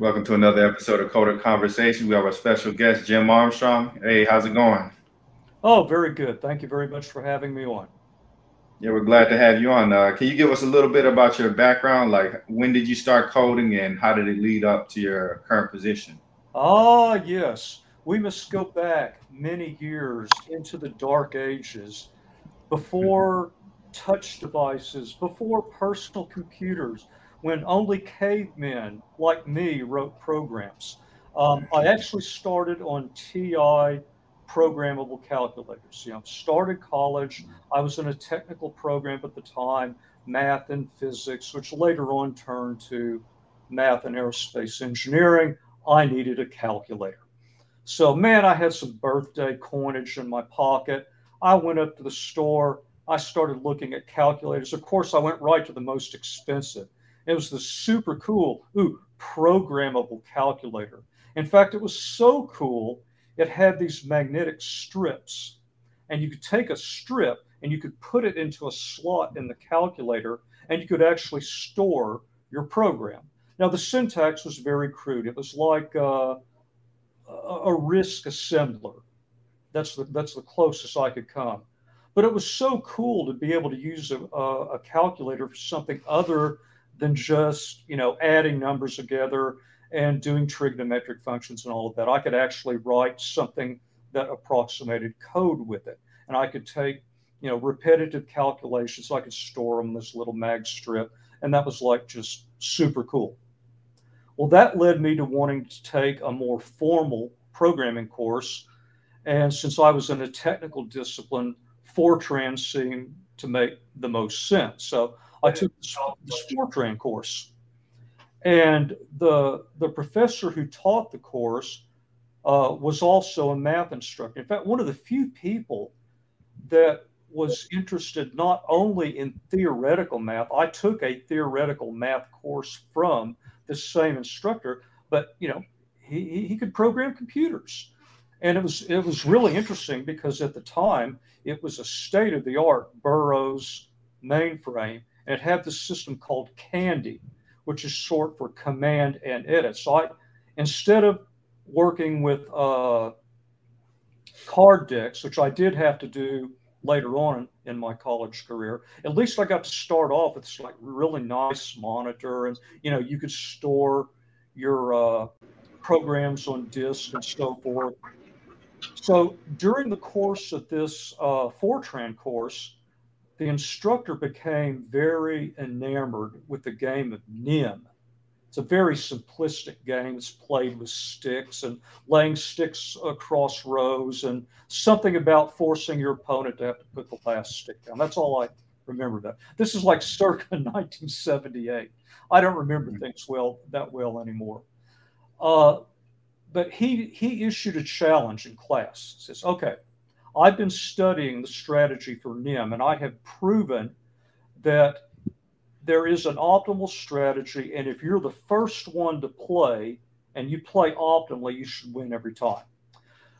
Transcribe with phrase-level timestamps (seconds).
[0.00, 2.06] Welcome to another episode of Coder Conversation.
[2.06, 3.98] We have our special guest, Jim Armstrong.
[4.00, 4.92] Hey, how's it going?
[5.64, 6.40] Oh, very good.
[6.40, 7.88] Thank you very much for having me on.
[8.78, 9.92] Yeah, we're glad to have you on.
[9.92, 12.12] Uh, can you give us a little bit about your background?
[12.12, 15.72] Like, when did you start coding and how did it lead up to your current
[15.72, 16.20] position?
[16.54, 17.80] Ah, yes.
[18.04, 22.10] We must go back many years into the dark ages
[22.68, 23.50] before
[23.92, 27.08] touch devices, before personal computers,
[27.42, 30.98] when only cavemen like me wrote programs.
[31.36, 34.00] Um, I actually started on TI
[34.48, 36.04] programmable calculators.
[36.04, 37.44] You know, started college.
[37.72, 39.94] I was in a technical program at the time,
[40.26, 43.22] math and physics, which later on turned to
[43.70, 45.56] math and aerospace engineering.
[45.86, 47.20] I needed a calculator.
[47.84, 51.06] So, man, I had some birthday coinage in my pocket.
[51.40, 52.82] I went up to the store.
[53.06, 54.72] I started looking at calculators.
[54.72, 56.88] Of course, I went right to the most expensive.
[57.28, 61.04] It was the super cool, ooh, programmable calculator.
[61.36, 63.02] In fact, it was so cool,
[63.36, 65.58] it had these magnetic strips.
[66.08, 69.46] And you could take a strip and you could put it into a slot in
[69.46, 70.40] the calculator
[70.70, 73.20] and you could actually store your program.
[73.58, 75.26] Now, the syntax was very crude.
[75.26, 76.36] It was like uh,
[77.28, 79.02] a RISC assembler.
[79.72, 81.60] That's the, that's the closest I could come.
[82.14, 86.00] But it was so cool to be able to use a, a calculator for something
[86.08, 86.60] other
[86.98, 89.56] than just you know adding numbers together
[89.92, 92.08] and doing trigonometric functions and all of that.
[92.08, 93.80] I could actually write something
[94.12, 97.02] that approximated code with it, and I could take
[97.40, 99.10] you know repetitive calculations.
[99.10, 101.10] I could store them in this little mag strip,
[101.42, 103.36] and that was like just super cool.
[104.36, 108.66] Well, that led me to wanting to take a more formal programming course,
[109.24, 111.56] and since I was in a technical discipline,
[111.96, 114.84] Fortran seemed to make the most sense.
[114.84, 115.88] So I took the
[116.28, 117.52] sport Fortran course.
[118.42, 121.84] And the, the professor who taught the course
[122.44, 124.40] uh, was also a math instructor.
[124.40, 125.92] In fact, one of the few people
[126.68, 133.36] that was interested not only in theoretical math, I took a theoretical math course from
[133.66, 135.62] the same instructor, but you know,
[136.00, 137.92] he, he could program computers.
[138.40, 142.32] And it was it was really interesting because at the time it was a state
[142.32, 143.90] of the art Burroughs
[144.24, 147.20] mainframe and had this system called CANDE,
[147.66, 149.76] which is short for command and edit.
[149.76, 150.08] So I,
[150.56, 151.20] instead of
[151.66, 153.12] working with uh,
[154.46, 156.50] card decks, which I did have to do
[156.82, 160.58] later on in my college career, at least I got to start off with this
[160.60, 164.08] like really nice monitor, and you know you could store
[164.54, 165.26] your uh,
[165.82, 167.94] programs on disk and so forth.
[168.94, 172.77] So during the course of this uh, Fortran course,
[173.38, 177.86] the instructor became very enamored with the game of Nim.
[178.48, 180.16] It's a very simplistic game.
[180.16, 186.58] It's played with sticks and laying sticks across rows and something about forcing your opponent
[186.58, 187.98] to have to put the last stick down.
[187.98, 188.48] That's all I
[188.86, 189.36] remember that.
[189.56, 191.90] This is like circa 1978.
[192.30, 193.00] I don't remember mm-hmm.
[193.00, 194.62] things well that well anymore.
[195.40, 195.80] Uh,
[196.52, 199.16] but he he issued a challenge in class.
[199.18, 199.76] He says, okay,
[200.36, 203.94] I've been studying the strategy for NIM, and I have proven
[204.62, 205.10] that
[205.84, 207.72] there is an optimal strategy.
[207.74, 209.98] And if you're the first one to play
[210.34, 212.64] and you play optimally, you should win every time.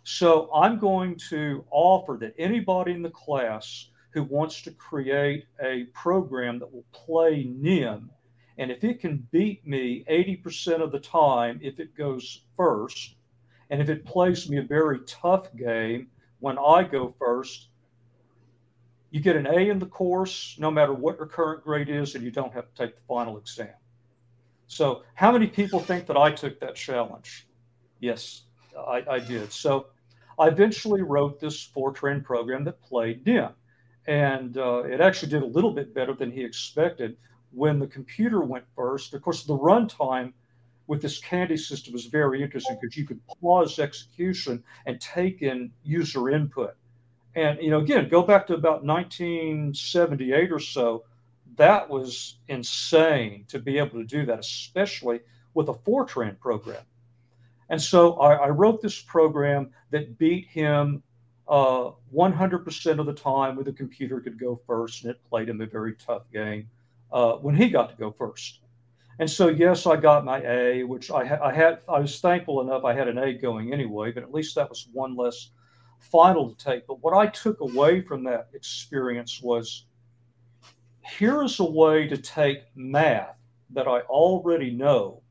[0.04, 5.84] So I'm going to offer that anybody in the class who wants to create a
[5.92, 8.10] program that will play NIM,
[8.56, 13.16] and if it can beat me 80% of the time, if it goes first,
[13.70, 16.08] and if it plays me a very tough game,
[16.40, 17.68] when I go first,
[19.10, 22.22] you get an A in the course, no matter what your current grade is, and
[22.22, 23.74] you don't have to take the final exam.
[24.66, 27.48] So, how many people think that I took that challenge?
[28.00, 28.42] Yes,
[28.76, 29.50] I, I did.
[29.50, 29.86] So,
[30.38, 33.50] I eventually wrote this Fortran program that played NIM.
[34.06, 37.16] And uh, it actually did a little bit better than he expected
[37.50, 39.12] when the computer went first.
[39.14, 40.32] Of course, the runtime
[40.88, 45.70] with this CANDE system is very interesting because you could pause execution and take in
[45.84, 46.74] user input.
[47.36, 51.04] And you know, again, go back to about 1978 or so.
[51.56, 55.20] That was insane to be able to do that, especially
[55.54, 56.82] with a Fortran program.
[57.68, 61.02] And so I, I wrote this program that beat him
[61.48, 65.60] uh, 100% of the time where the computer could go first, and it played him
[65.60, 66.70] a very tough game
[67.12, 68.60] uh, when he got to go first.
[69.18, 71.80] And so, yes, I got my A, which I, ha- I had.
[71.88, 74.88] I was thankful enough I had an A going anyway, but at least that was
[74.92, 75.50] one less
[75.98, 76.86] final to take.
[76.86, 79.86] But what I took away from that experience was
[81.00, 83.36] here is a way to take math
[83.70, 85.22] that I already know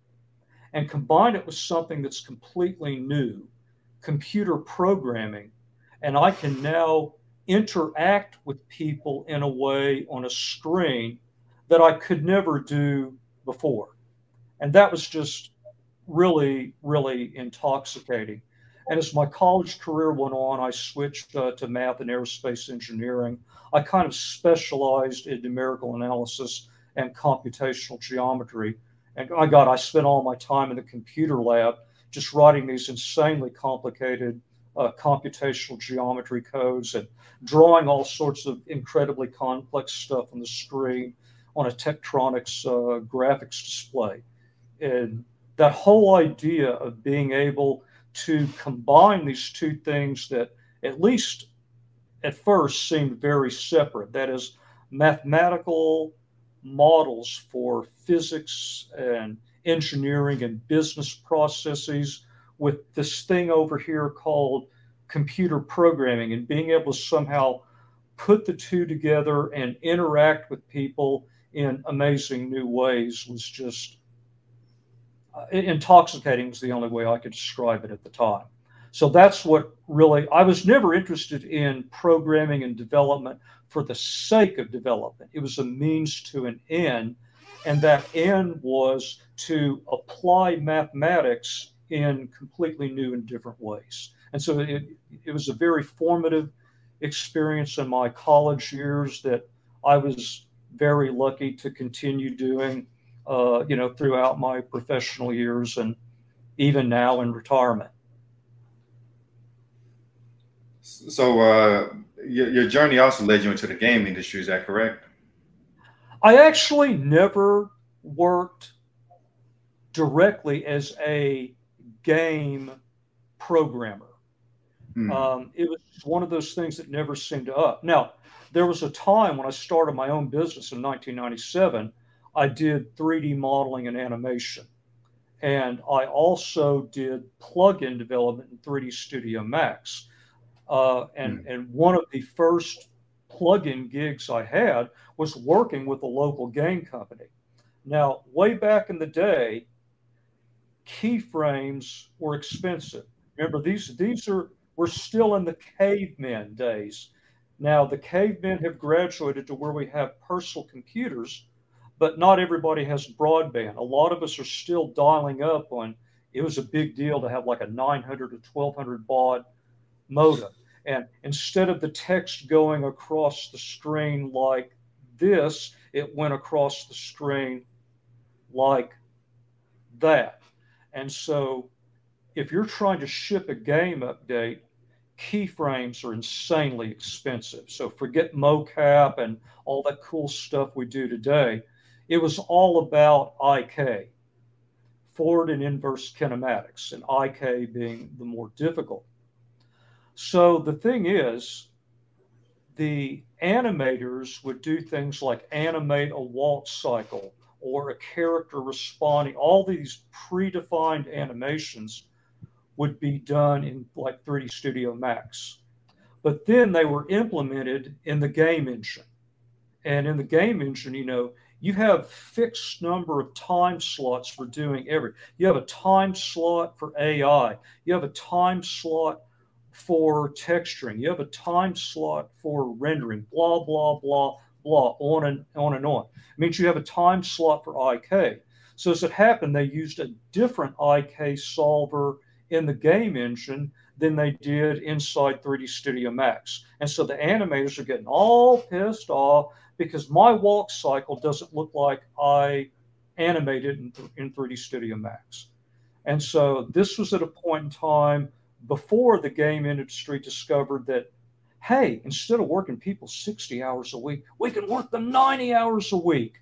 [0.74, 3.48] and combine it with something that's completely new,
[4.02, 5.52] computer programming,
[6.02, 7.14] and I can now
[7.48, 11.20] interact with people in a way on a screen
[11.70, 13.96] that I could never do before.
[14.60, 15.52] And that was just
[16.06, 18.42] really, really intoxicating.
[18.90, 23.40] And as my college career went on, I switched uh, to math and aerospace engineering.
[23.74, 28.78] I kind of specialized in numerical analysis and computational geometry.
[29.16, 31.76] And I got, I spent all my time in the computer lab
[32.12, 34.40] just writing these insanely complicated
[34.78, 37.08] uh, computational geometry codes and
[37.44, 41.14] drawing all sorts of incredibly complex stuff on the screen
[41.58, 44.22] on a Tektronix uh, graphics display.
[44.80, 45.26] And
[45.56, 47.84] that whole idea of being able
[48.14, 50.52] to combine these two things that
[50.84, 51.48] at least
[52.24, 54.58] at first seemed very separate that is
[54.92, 56.14] mathematical
[56.64, 62.26] models for physics and engineering and business processes
[62.60, 64.68] with this thing over here called
[65.08, 67.60] computer programming and being able to somehow
[68.16, 71.28] put the two together and interact with people
[71.58, 73.98] in amazing new ways was just
[75.34, 78.46] uh, intoxicating was the only way I could describe it at the time.
[78.92, 83.40] So that's what really I was never interested in programming and development
[83.70, 85.32] for the sake of development.
[85.34, 87.16] It was a means to an end,
[87.66, 94.12] and that end was to apply mathematics in completely new and different ways.
[94.32, 94.84] And so it,
[95.26, 96.52] it was a very formative
[97.02, 99.50] experience in my college years that
[99.84, 102.88] I was very lucky to continue doing,
[103.28, 105.96] uh, you know, throughout my professional years and
[106.58, 107.92] even now in retirement.
[110.82, 111.94] So uh,
[112.28, 114.40] your, your journey also led you into the game industry.
[114.40, 115.04] Is that correct?
[116.24, 117.72] I actually never
[118.04, 118.72] worked
[119.94, 121.54] directly as a
[122.04, 122.72] game
[123.40, 124.08] programmer.
[124.98, 125.12] Hmm.
[125.12, 127.84] Um, it was one of those things that never seemed to up.
[127.84, 128.14] Now,
[128.52, 131.94] there was a time when I started my own business in 1997,
[132.36, 134.66] I did 3D modeling and animation.
[135.44, 140.08] And I also did plug-in development in 3D Studio Max.
[140.68, 141.54] Uh, and, mm.
[141.54, 142.90] and one of the first
[143.30, 147.26] plug-in gigs I had was working with a local game company.
[147.86, 149.68] Now, way back in the day,
[150.88, 153.06] keyframes were expensive.
[153.38, 157.10] Remember, these these are we're still in the caveman days.
[157.60, 161.48] Now, the cavemen have graduated to where we have personal computers,
[161.98, 163.76] but not everybody has broadband.
[163.76, 165.96] A lot of us are still dialing up on,
[166.32, 169.44] it was a big deal to have like a 900 to 1200 baud
[170.08, 170.54] modem.
[170.86, 174.78] And instead of the text going across the screen like
[175.18, 177.64] this, it went across the screen
[178.54, 178.92] like
[179.98, 180.42] that.
[180.94, 181.70] And so
[182.36, 184.60] if you're trying to ship a game update,
[185.18, 187.70] keyframes are insanely expensive.
[187.70, 191.64] So forget mocap and all that cool stuff we do today.
[192.08, 194.10] It was all about IK,
[195.14, 199.06] forward and inverse kinematics, and IK being the more difficult.
[200.16, 201.68] So the thing is,
[202.76, 209.66] the animators would do things like animate a waltz cycle or a character responding, all
[209.66, 212.07] these predefined animations
[212.78, 215.58] would be done in like 3D Studio Max.
[216.24, 219.04] But then they were implemented in the game engine.
[219.84, 224.46] And in the game engine, you know, you have fixed number of time slots for
[224.46, 225.14] doing every.
[225.38, 227.58] You have a time slot for AI.
[227.86, 229.22] You have a time slot
[229.72, 231.00] for texturing.
[231.00, 233.26] You have a time slot for rendering.
[233.32, 234.96] Blah blah blah blah.
[235.00, 236.04] On and on and on.
[236.04, 238.42] It means you have a time slot for IK.
[238.76, 242.18] So as it happened, they used a different IK solver
[242.50, 246.66] in the game engine than they did inside 3D Studio Max.
[246.80, 251.72] And so the animators are getting all pissed off because my walk cycle doesn't look
[251.74, 252.70] like I
[253.18, 255.48] animated in, in 3D Studio Max.
[256.06, 258.30] And so this was at a point in time
[258.68, 261.12] before the game industry discovered that,
[261.62, 265.92] hey, instead of working people 60 hours a week, we can work them 90 hours
[265.92, 266.36] a week.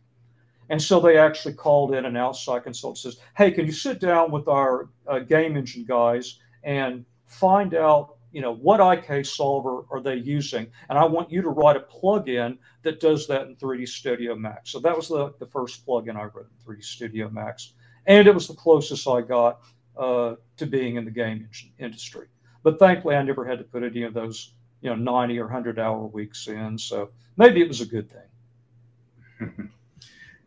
[0.70, 4.32] And so they actually called in an outside consultant says, "Hey, can you sit down
[4.32, 10.02] with our uh, game engine guys and find out, you know, what IK solver are
[10.02, 10.68] they using?
[10.90, 14.72] And I want you to write a plugin that does that in 3D Studio Max."
[14.72, 17.74] So that was the, the first plugin I wrote in 3D Studio Max,
[18.08, 19.62] and it was the closest I got
[19.98, 22.28] uh, to being in the game engine industry.
[22.64, 25.78] But thankfully, I never had to put any of those, you know, 90 or 100
[25.78, 26.78] hour weeks in.
[26.80, 29.70] So maybe it was a good thing.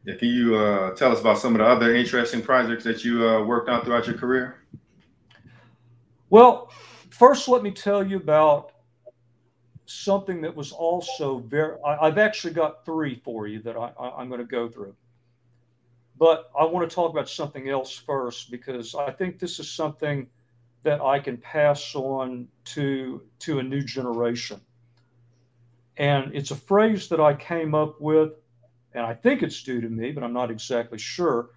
[0.08, 3.28] Yeah, can you uh, tell us about some of the other interesting projects that you
[3.28, 4.64] uh, worked on throughout your career?
[6.30, 6.72] Well,
[7.10, 8.72] first, let me tell you about
[9.84, 14.20] something that was also very, I, have actually got three for you that I, I,
[14.22, 14.96] I'm going to go through.
[16.18, 20.26] But I want to talk about something else first because I think this is something
[20.84, 24.58] that I can pass on to, to a new generation.
[25.98, 28.32] And it's a phrase that I came up with,
[28.94, 31.50] and I think it's due to me, but I'm not exactly sure.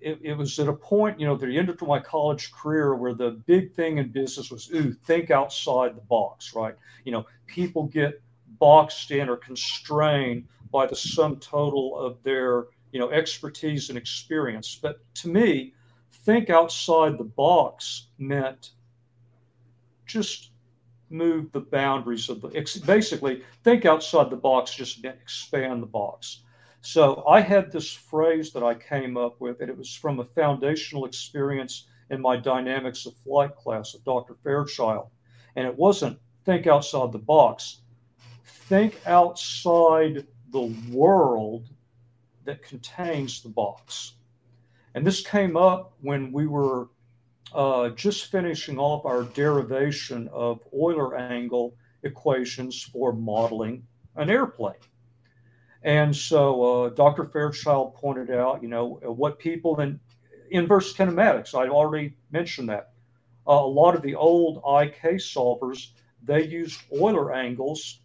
[0.00, 3.14] It, it was at a point, you know, the end of my college career where
[3.14, 6.74] the big thing in business was, ooh, think outside the box, right?
[7.04, 8.20] You know, people get
[8.58, 14.78] boxed in or constrained by the sum total of their you know expertise and experience
[14.80, 15.74] but to me
[16.24, 18.70] think outside the box meant
[20.06, 20.50] just
[21.10, 22.48] move the boundaries of the
[22.86, 26.40] basically think outside the box just expand the box
[26.84, 30.24] so i had this phrase that i came up with and it was from a
[30.24, 35.08] foundational experience in my dynamics of flight class of dr fairchild
[35.56, 37.80] and it wasn't think outside the box
[38.44, 41.68] think outside the world
[42.44, 44.14] that contains the box.
[44.94, 46.88] And this came up when we were
[47.52, 53.86] uh, just finishing off our derivation of Euler angle equations for modeling
[54.16, 54.74] an airplane.
[55.84, 57.26] And so uh, Dr.
[57.26, 60.00] Fairchild pointed out, you know, what people in
[60.50, 62.92] inverse kinematics, I already mentioned that.
[63.46, 65.88] Uh, a lot of the old IK solvers,
[66.22, 68.00] they used Euler angles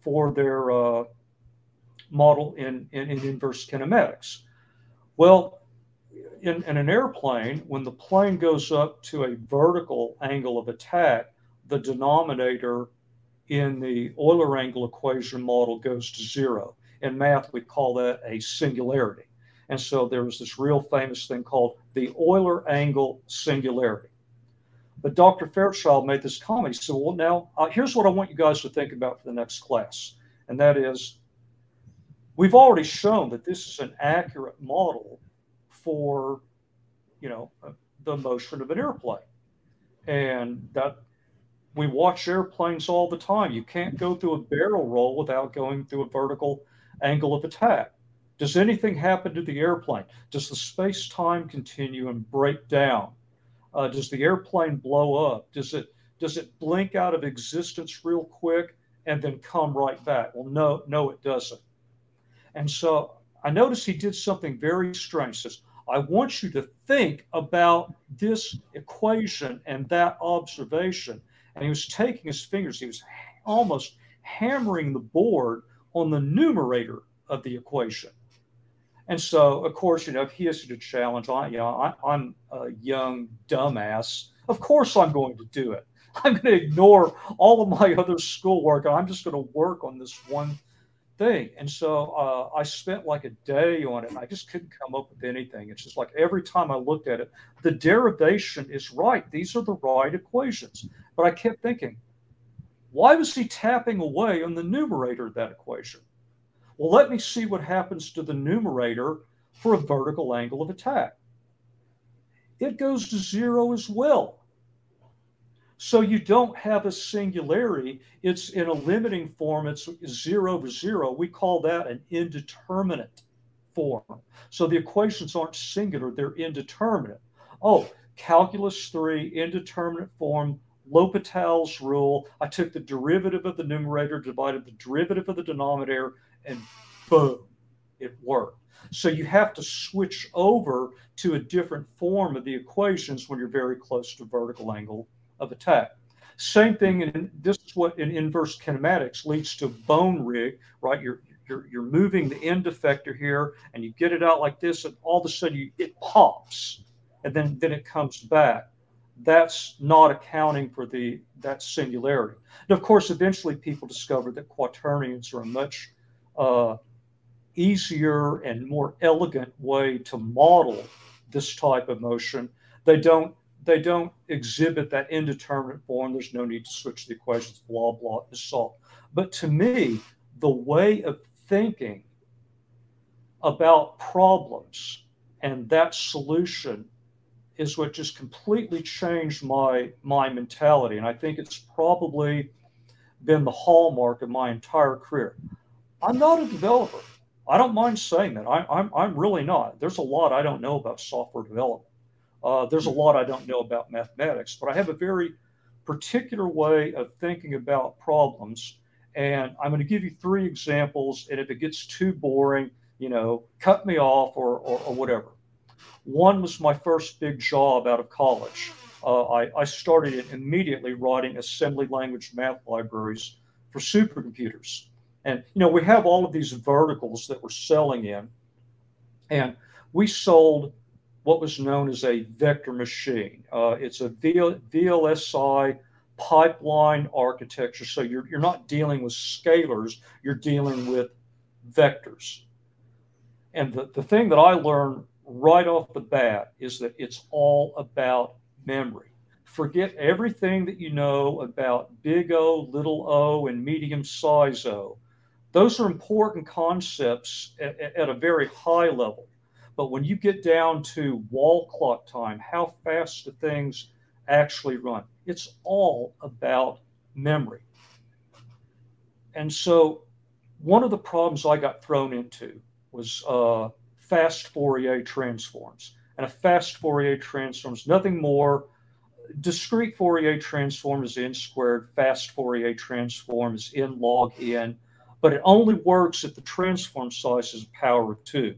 [0.00, 1.04] for their uh,
[2.10, 4.38] model in, in, in inverse kinematics.
[5.16, 5.60] Well,
[6.42, 11.26] in, in, an airplane, when the plane goes up to a vertical angle of attack,
[11.68, 12.88] the denominator
[13.48, 16.74] in the Euler angle equation model goes to zero.
[17.02, 19.24] In math, we call that a singularity.
[19.68, 24.08] And so there was this real famous thing called the Euler angle singularity.
[25.02, 25.46] But Dr.
[25.46, 26.74] Fairchild made this comment.
[26.74, 29.28] He said, Well, now, uh, here's what I want you guys to think about for
[29.28, 30.14] the next class.
[30.48, 31.18] And that is
[32.36, 35.20] we've already shown that this is an accurate model
[35.68, 36.40] for,
[37.20, 37.70] you know, uh,
[38.04, 39.18] the motion of an airplane.
[40.06, 40.96] And that
[41.76, 43.52] we watch airplanes all the time.
[43.52, 46.64] You can't go through a barrel roll without going through a vertical
[47.02, 47.92] angle of attack.
[48.38, 50.04] Does anything happen to the airplane?
[50.30, 53.10] Does the space time continuum break down?
[53.74, 55.52] Uh, does the airplane blow up?
[55.52, 58.76] Does it does it blink out of existence real quick
[59.06, 60.32] and then come right back?
[60.34, 61.60] Well, no, no, it doesn't.
[62.54, 65.36] And so I noticed he did something very strange.
[65.36, 71.20] He says, I want you to think about this equation and that observation.
[71.54, 73.02] And he was taking his fingers, he was
[73.44, 75.62] almost hammering the board
[75.94, 78.10] on the numerator of the equation.
[79.08, 81.94] And so, of course, you know, if he issued a challenge, I, you know, I,
[82.06, 84.28] I'm a young dumbass.
[84.48, 85.84] Of course, I'm going to do it.
[86.24, 89.84] I'm going to ignore all of my other schoolwork and I'm just going to work
[89.84, 90.58] on this one
[91.18, 91.50] thing.
[91.58, 94.16] And so uh, I spent like a day on it.
[94.16, 95.70] I just couldn't come up with anything.
[95.70, 97.30] It's just like every time I looked at it,
[97.62, 99.30] the derivation is right.
[99.30, 100.88] These are the right equations.
[101.16, 101.96] But I kept thinking,
[102.92, 106.00] why was he tapping away on the numerator of that equation?
[106.76, 109.18] Well, let me see what happens to the numerator
[109.52, 111.16] for a vertical angle of attack.
[112.58, 114.40] It goes to zero as well.
[115.76, 118.02] So you don't have a singularity.
[118.22, 119.66] It's in a limiting form.
[119.66, 121.12] It's zero over zero.
[121.12, 123.22] We call that an indeterminate
[123.74, 124.20] form.
[124.50, 127.20] So the equations aren't singular, they're indeterminate.
[127.62, 132.26] Oh, calculus three, indeterminate form, L'Hopital's rule.
[132.40, 136.60] I took the derivative of the numerator, divided the derivative of the denominator, and
[137.08, 137.40] boom,
[138.00, 138.58] it worked.
[138.90, 143.48] So you have to switch over to a different form of the equations when you're
[143.48, 145.06] very close to vertical angle
[145.38, 145.92] of attack.
[146.36, 151.00] Same thing, and this is what in inverse kinematics leads to bone rig, right?
[151.00, 154.84] You're you're, you're moving the end effector here, and you get it out like this,
[154.84, 156.84] and all of a sudden you, it pops,
[157.24, 158.70] and then then it comes back.
[159.22, 162.36] That's not accounting for the that singularity.
[162.68, 165.90] And of course, eventually people discovered that quaternions are a much
[166.38, 166.76] uh,
[167.54, 170.84] easier and more elegant way to model
[171.30, 172.48] this type of motion.
[172.84, 173.34] They don't
[173.64, 176.12] they don't exhibit that indeterminate form.
[176.12, 178.76] There's no need to switch the equations, blah, blah, is solved.
[179.12, 180.00] But to me,
[180.38, 182.04] the way of thinking
[183.42, 185.04] about problems
[185.42, 186.86] and that solution
[187.60, 190.96] is what just completely changed my my mentality.
[190.96, 192.50] And I think it's probably
[193.26, 195.36] been the hallmark of my entire career.
[196.02, 197.02] I'm not a developer.
[197.46, 198.46] I don't mind saying that.
[198.46, 199.78] I, I'm, I'm really not.
[199.78, 201.90] There's a lot I don't know about software development.
[202.42, 205.34] Uh, there's a lot I don't know about mathematics, but I have a very
[205.84, 208.78] particular way of thinking about problems.
[209.14, 211.28] And I'm going to give you three examples.
[211.30, 215.28] And if it gets too boring, you know, cut me off or, or, or whatever.
[216.04, 218.72] One was my first big job out of college.
[219.02, 223.36] Uh, I, I started immediately writing assembly language math libraries
[223.70, 224.86] for supercomputers.
[225.24, 228.28] And, you know, we have all of these verticals that we're selling in.
[229.28, 229.56] And
[229.92, 230.72] we sold
[231.22, 233.44] what was known as a vector machine.
[233.52, 235.78] Uh, it's a VLSI
[236.16, 237.84] pipeline architecture.
[237.84, 241.10] So you're, you're not dealing with scalars, you're dealing with
[241.72, 242.40] vectors.
[243.54, 247.74] And the, the thing that I learned right off the bat is that it's all
[247.76, 248.34] about
[248.66, 249.08] memory.
[249.44, 254.98] Forget everything that you know about big O, little o, and medium size o.
[255.52, 259.26] Those are important concepts at, at a very high level.
[259.76, 263.88] But when you get down to wall clock time, how fast do things
[264.28, 265.04] actually run?
[265.26, 266.80] It's all about
[267.14, 267.62] memory.
[269.34, 270.02] And so
[270.58, 272.60] one of the problems I got thrown into
[272.92, 273.70] was uh,
[274.10, 275.94] fast Fourier transforms.
[276.18, 278.66] And a fast Fourier transform is nothing more.
[279.40, 281.88] Discrete Fourier transform is n squared.
[281.94, 284.76] Fast Fourier transform is n log n.
[285.20, 288.56] But it only works if the transform size is a power of two.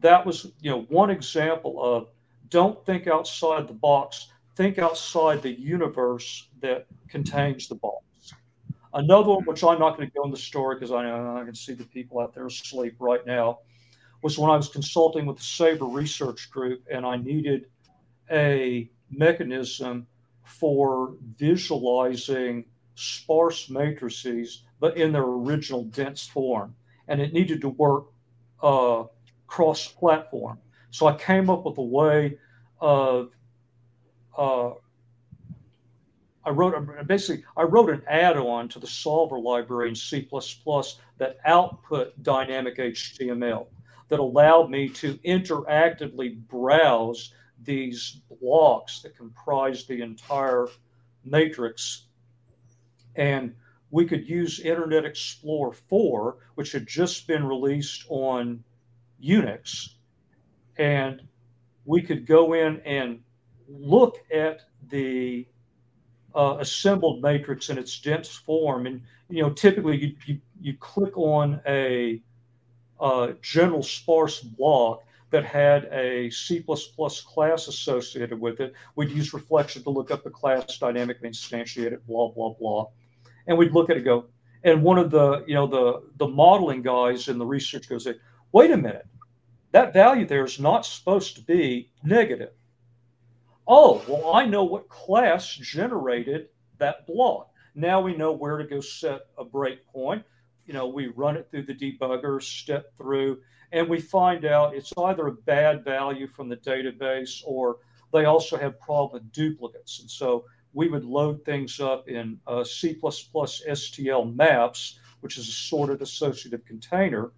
[0.00, 2.08] that was, you know, one example of
[2.48, 8.04] don't think outside the box, think outside the universe that contains the box.
[8.94, 11.44] Another one, which I'm not going to go in the story because I know I
[11.44, 13.58] can see the people out there asleep right now,
[14.22, 17.66] was when I was consulting with the Sabre Research Group and I needed
[18.30, 20.06] a mechanism
[20.46, 26.74] for visualizing sparse matrices, but in their original dense form.
[27.08, 28.06] And it needed to work
[28.62, 29.04] uh,
[29.46, 30.58] cross platform.
[30.90, 32.38] So I came up with a way
[32.80, 33.30] of,
[34.38, 34.70] uh,
[36.44, 36.74] I wrote
[37.08, 40.28] basically, I wrote an add on to the solver library in C
[41.18, 43.66] that output dynamic HTML
[44.08, 50.68] that allowed me to interactively browse these blocks that comprise the entire
[51.24, 52.06] matrix.
[53.16, 53.54] And
[53.90, 58.62] we could use Internet Explorer 4, which had just been released on
[59.22, 59.94] Unix,
[60.76, 61.22] and
[61.84, 63.20] we could go in and
[63.68, 65.46] look at the
[66.34, 68.86] uh, assembled matrix in its dense form.
[68.86, 72.20] And you know, typically you you, you click on a
[73.00, 76.64] uh, general sparse block, that had a C++
[77.26, 78.74] class associated with it.
[78.94, 82.86] We'd use reflection to look up the class dynamically instantiated, blah, blah, blah.
[83.46, 84.26] And we'd look at it go,
[84.64, 88.08] and one of the, you know, the, the modeling guys in the research goes,
[88.52, 89.06] wait a minute,
[89.72, 92.50] that value there is not supposed to be negative.
[93.68, 97.50] Oh, well, I know what class generated that block.
[97.74, 100.24] Now we know where to go set a breakpoint.
[100.66, 103.38] You know, we run it through the debugger, step through,
[103.72, 107.78] and we find out it's either a bad value from the database or
[108.12, 110.00] they also have problem with duplicates.
[110.00, 115.52] And so we would load things up in uh, C++ STL maps, which is a
[115.52, 117.32] sorted associative container.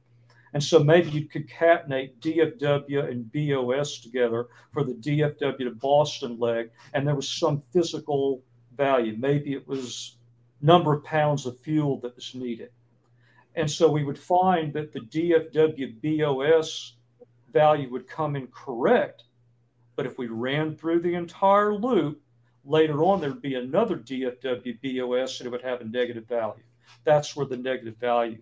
[0.55, 6.71] And so maybe you concatenate DFW and BOS together for the DFW to Boston leg,
[6.95, 8.43] and there was some physical
[8.77, 9.15] value.
[9.19, 10.17] Maybe it was
[10.61, 12.71] number of pounds of fuel that was needed.
[13.59, 16.93] And so we would find that the DFW BOS
[17.53, 19.25] value would come in correct.
[19.97, 22.23] But if we ran through the entire loop,
[22.65, 26.63] later on there'd be another DFW BOS and it would have a negative value.
[27.03, 28.39] That's where the negative value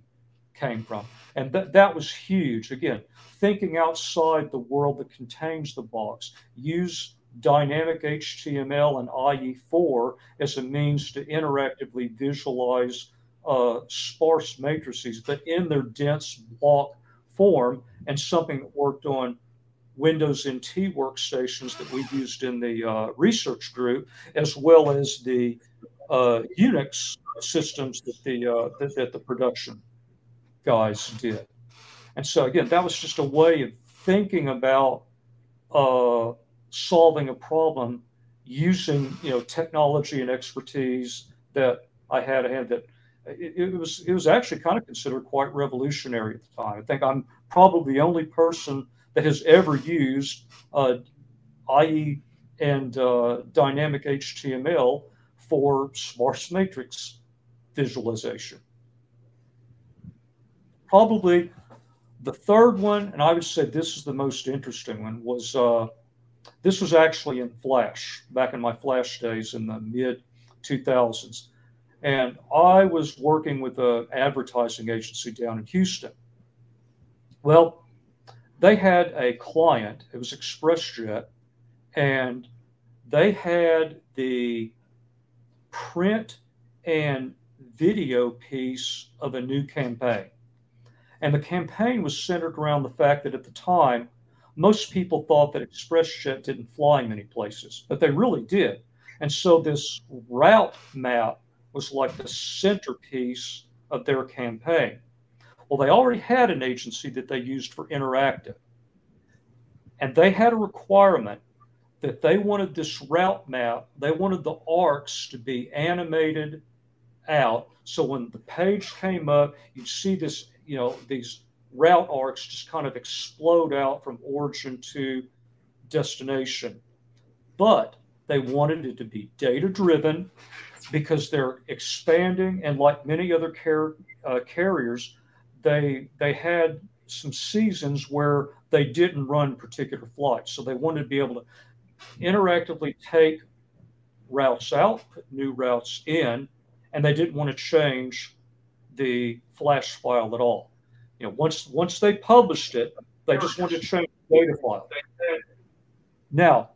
[0.52, 1.06] came from.
[1.34, 2.70] And that, that was huge.
[2.70, 3.00] Again,
[3.40, 6.32] thinking outside the world that contains the box.
[6.56, 13.12] Use dynamic HTML and IE4 as a means to interactively visualize
[13.46, 16.92] uh, sparse matrices, but in their dense block
[17.34, 19.36] form, and something that worked on
[19.96, 25.58] Windows NT workstations that we used in the uh, research group, as well as the
[26.10, 29.80] uh, Unix systems that the uh, that, that the production
[30.64, 31.46] guys did.
[32.16, 33.72] And so again, that was just a way of
[34.04, 35.04] thinking about
[35.72, 36.32] uh,
[36.70, 38.02] solving a problem
[38.44, 42.86] using you know technology and expertise that I had had that
[43.26, 46.78] it, it, was it was actually kind of considered quite revolutionary at the time.
[46.78, 50.98] I think I'm probably the only person that has ever used uh,
[51.82, 52.22] IE
[52.60, 55.04] and uh, dynamic HTML
[55.36, 57.20] for sparse matrix
[57.74, 58.58] visualization.
[60.86, 61.50] Probably
[62.22, 65.88] the third one, and I would say this is the most interesting one, was uh,
[66.62, 70.22] this was actually in Flash back in my Flash days in the mid
[70.62, 71.48] 2000s.
[72.02, 76.12] And I was working with an advertising agency down in Houston.
[77.42, 77.84] Well,
[78.58, 81.26] they had a client, it was ExpressJet,
[81.94, 82.48] and
[83.08, 84.72] they had the
[85.70, 86.40] print
[86.84, 87.34] and
[87.74, 90.26] video piece of a new campaign.
[91.20, 94.08] And the campaign was centered around the fact that at the time,
[94.56, 98.82] most people thought that ExpressJet didn't fly many places, but they really did.
[99.20, 101.40] And so this route map
[101.76, 104.98] was like the centerpiece of their campaign.
[105.68, 108.54] Well, they already had an agency that they used for interactive.
[110.00, 111.38] And they had a requirement
[112.00, 116.62] that they wanted this route map, they wanted the arcs to be animated
[117.28, 117.68] out.
[117.84, 121.40] So when the page came up, you'd see this, you know, these
[121.74, 125.24] route arcs just kind of explode out from origin to
[125.90, 126.80] destination.
[127.58, 127.96] But
[128.28, 130.30] they wanted it to be data driven
[130.92, 135.16] because they're expanding, and like many other car- uh, carriers,
[135.62, 141.08] they they had some seasons where they didn't run particular flights, so they wanted to
[141.08, 141.44] be able to
[142.20, 143.40] interactively take
[144.28, 146.48] routes out, put new routes in,
[146.92, 148.36] and they didn't want to change
[148.96, 150.70] the flash file at all.
[151.18, 152.94] You know, once once they published it,
[153.26, 154.88] they just wanted to change the data file.
[156.30, 156.70] Now,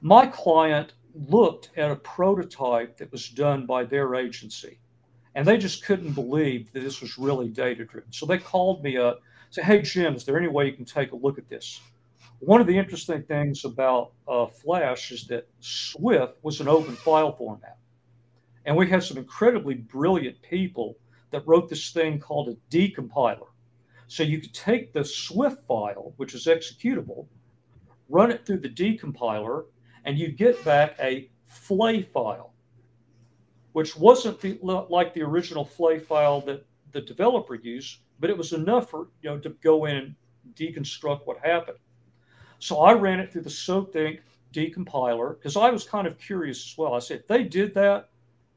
[0.00, 0.94] my client
[1.26, 4.78] looked at a prototype that was done by their agency,
[5.34, 8.12] and they just couldn't believe that this was really data driven.
[8.12, 11.12] So they called me up, said, "Hey Jim, is there any way you can take
[11.12, 11.80] a look at this?"
[12.40, 17.32] One of the interesting things about uh, Flash is that SWF was an open file
[17.32, 17.78] format,
[18.64, 20.96] and we had some incredibly brilliant people
[21.30, 23.48] that wrote this thing called a decompiler.
[24.06, 27.26] So you could take the SWF file, which is executable,
[28.08, 29.66] run it through the decompiler,
[30.08, 32.54] and you get back a FLA file,
[33.72, 38.54] which wasn't the, like the original FLA file that the developer used, but it was
[38.54, 40.14] enough for you know to go in and
[40.54, 41.76] deconstruct what happened.
[42.58, 44.20] So I ran it through the Sothink
[44.54, 46.94] decompiler because I was kind of curious as well.
[46.94, 48.08] I said, if they did that,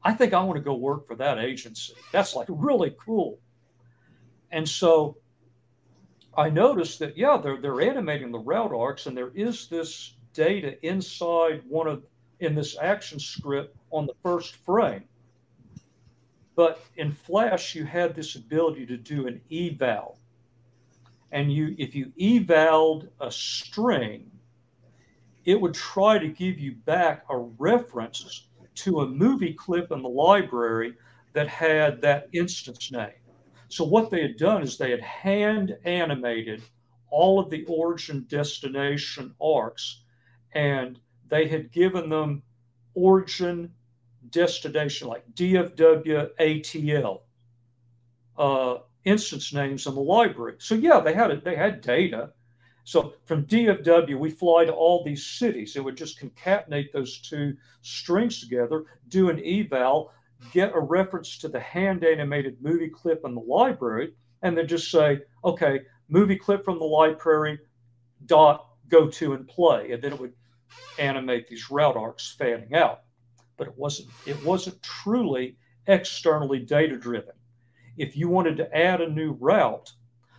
[0.02, 1.92] I think I want to go work for that agency.
[2.12, 3.38] That's like really cool.
[4.52, 5.18] And so
[6.34, 10.84] I noticed that yeah, they're they're animating the route arcs, and there is this data
[10.86, 12.02] inside one of
[12.40, 15.04] in this ActionScript on the first frame.
[16.56, 20.18] But in Flash, you had this ability to do an eval.
[21.30, 24.30] And you if you evaled a string,
[25.44, 30.08] it would try to give you back a reference to a movie clip in the
[30.08, 30.94] library
[31.32, 33.10] that had that instance name.
[33.68, 36.62] So what they had done is they had hand animated
[37.10, 40.01] all of the origin destination arcs
[40.54, 42.42] and they had given them
[42.94, 43.72] origin
[44.30, 47.20] destination like DFW ATL
[48.38, 50.56] uh, instance names in the library.
[50.58, 51.44] So yeah, they had it.
[51.44, 52.30] They had data.
[52.84, 55.76] So from DFW, we fly to all these cities.
[55.76, 60.10] It would just concatenate those two strings together, do an eval,
[60.52, 64.90] get a reference to the hand animated movie clip in the library, and then just
[64.90, 67.58] say, okay, movie clip from the library,
[68.26, 69.92] dot, go to and play.
[69.92, 70.34] And then it would
[70.98, 73.02] animate these route arcs fanning out.
[73.56, 75.56] But it wasn't, it wasn't truly
[75.86, 77.34] externally data driven.
[77.96, 79.92] If you wanted to add a new route,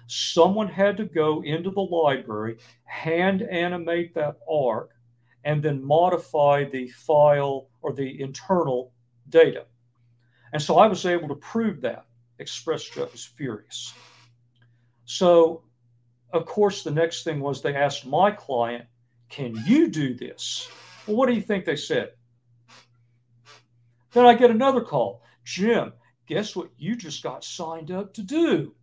[0.07, 4.91] someone had to go into the library, hand animate that arc,
[5.43, 8.91] and then modify the file or the internal
[9.29, 9.65] data.
[10.53, 12.05] And so I was able to prove that.
[12.39, 13.93] ExpressJet was furious.
[15.05, 15.63] So,
[16.31, 18.85] of course, the next thing was they asked my client,
[19.33, 20.69] Can you do this?
[21.07, 22.11] Well, what do you think they said?
[24.11, 25.91] Then I get another call Jim,
[26.27, 28.75] guess what you just got signed up to do?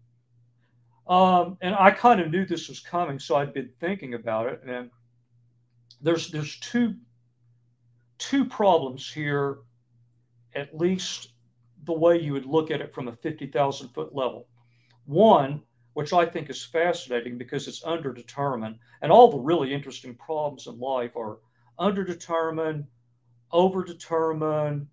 [1.07, 4.61] Um, and I kind of knew this was coming, so I'd been thinking about it.
[4.67, 4.91] And
[6.03, 6.97] there's there's two
[8.19, 9.59] two problems here,
[10.57, 11.29] at least
[11.85, 14.49] the way you would look at it from a 50,000 foot level.
[15.07, 15.63] One,
[15.95, 20.79] which I think is fascinating because it's underdetermined, and all the really interesting problems in
[20.79, 21.39] life are
[21.79, 22.87] underdetermined,
[23.53, 24.87] overdetermined,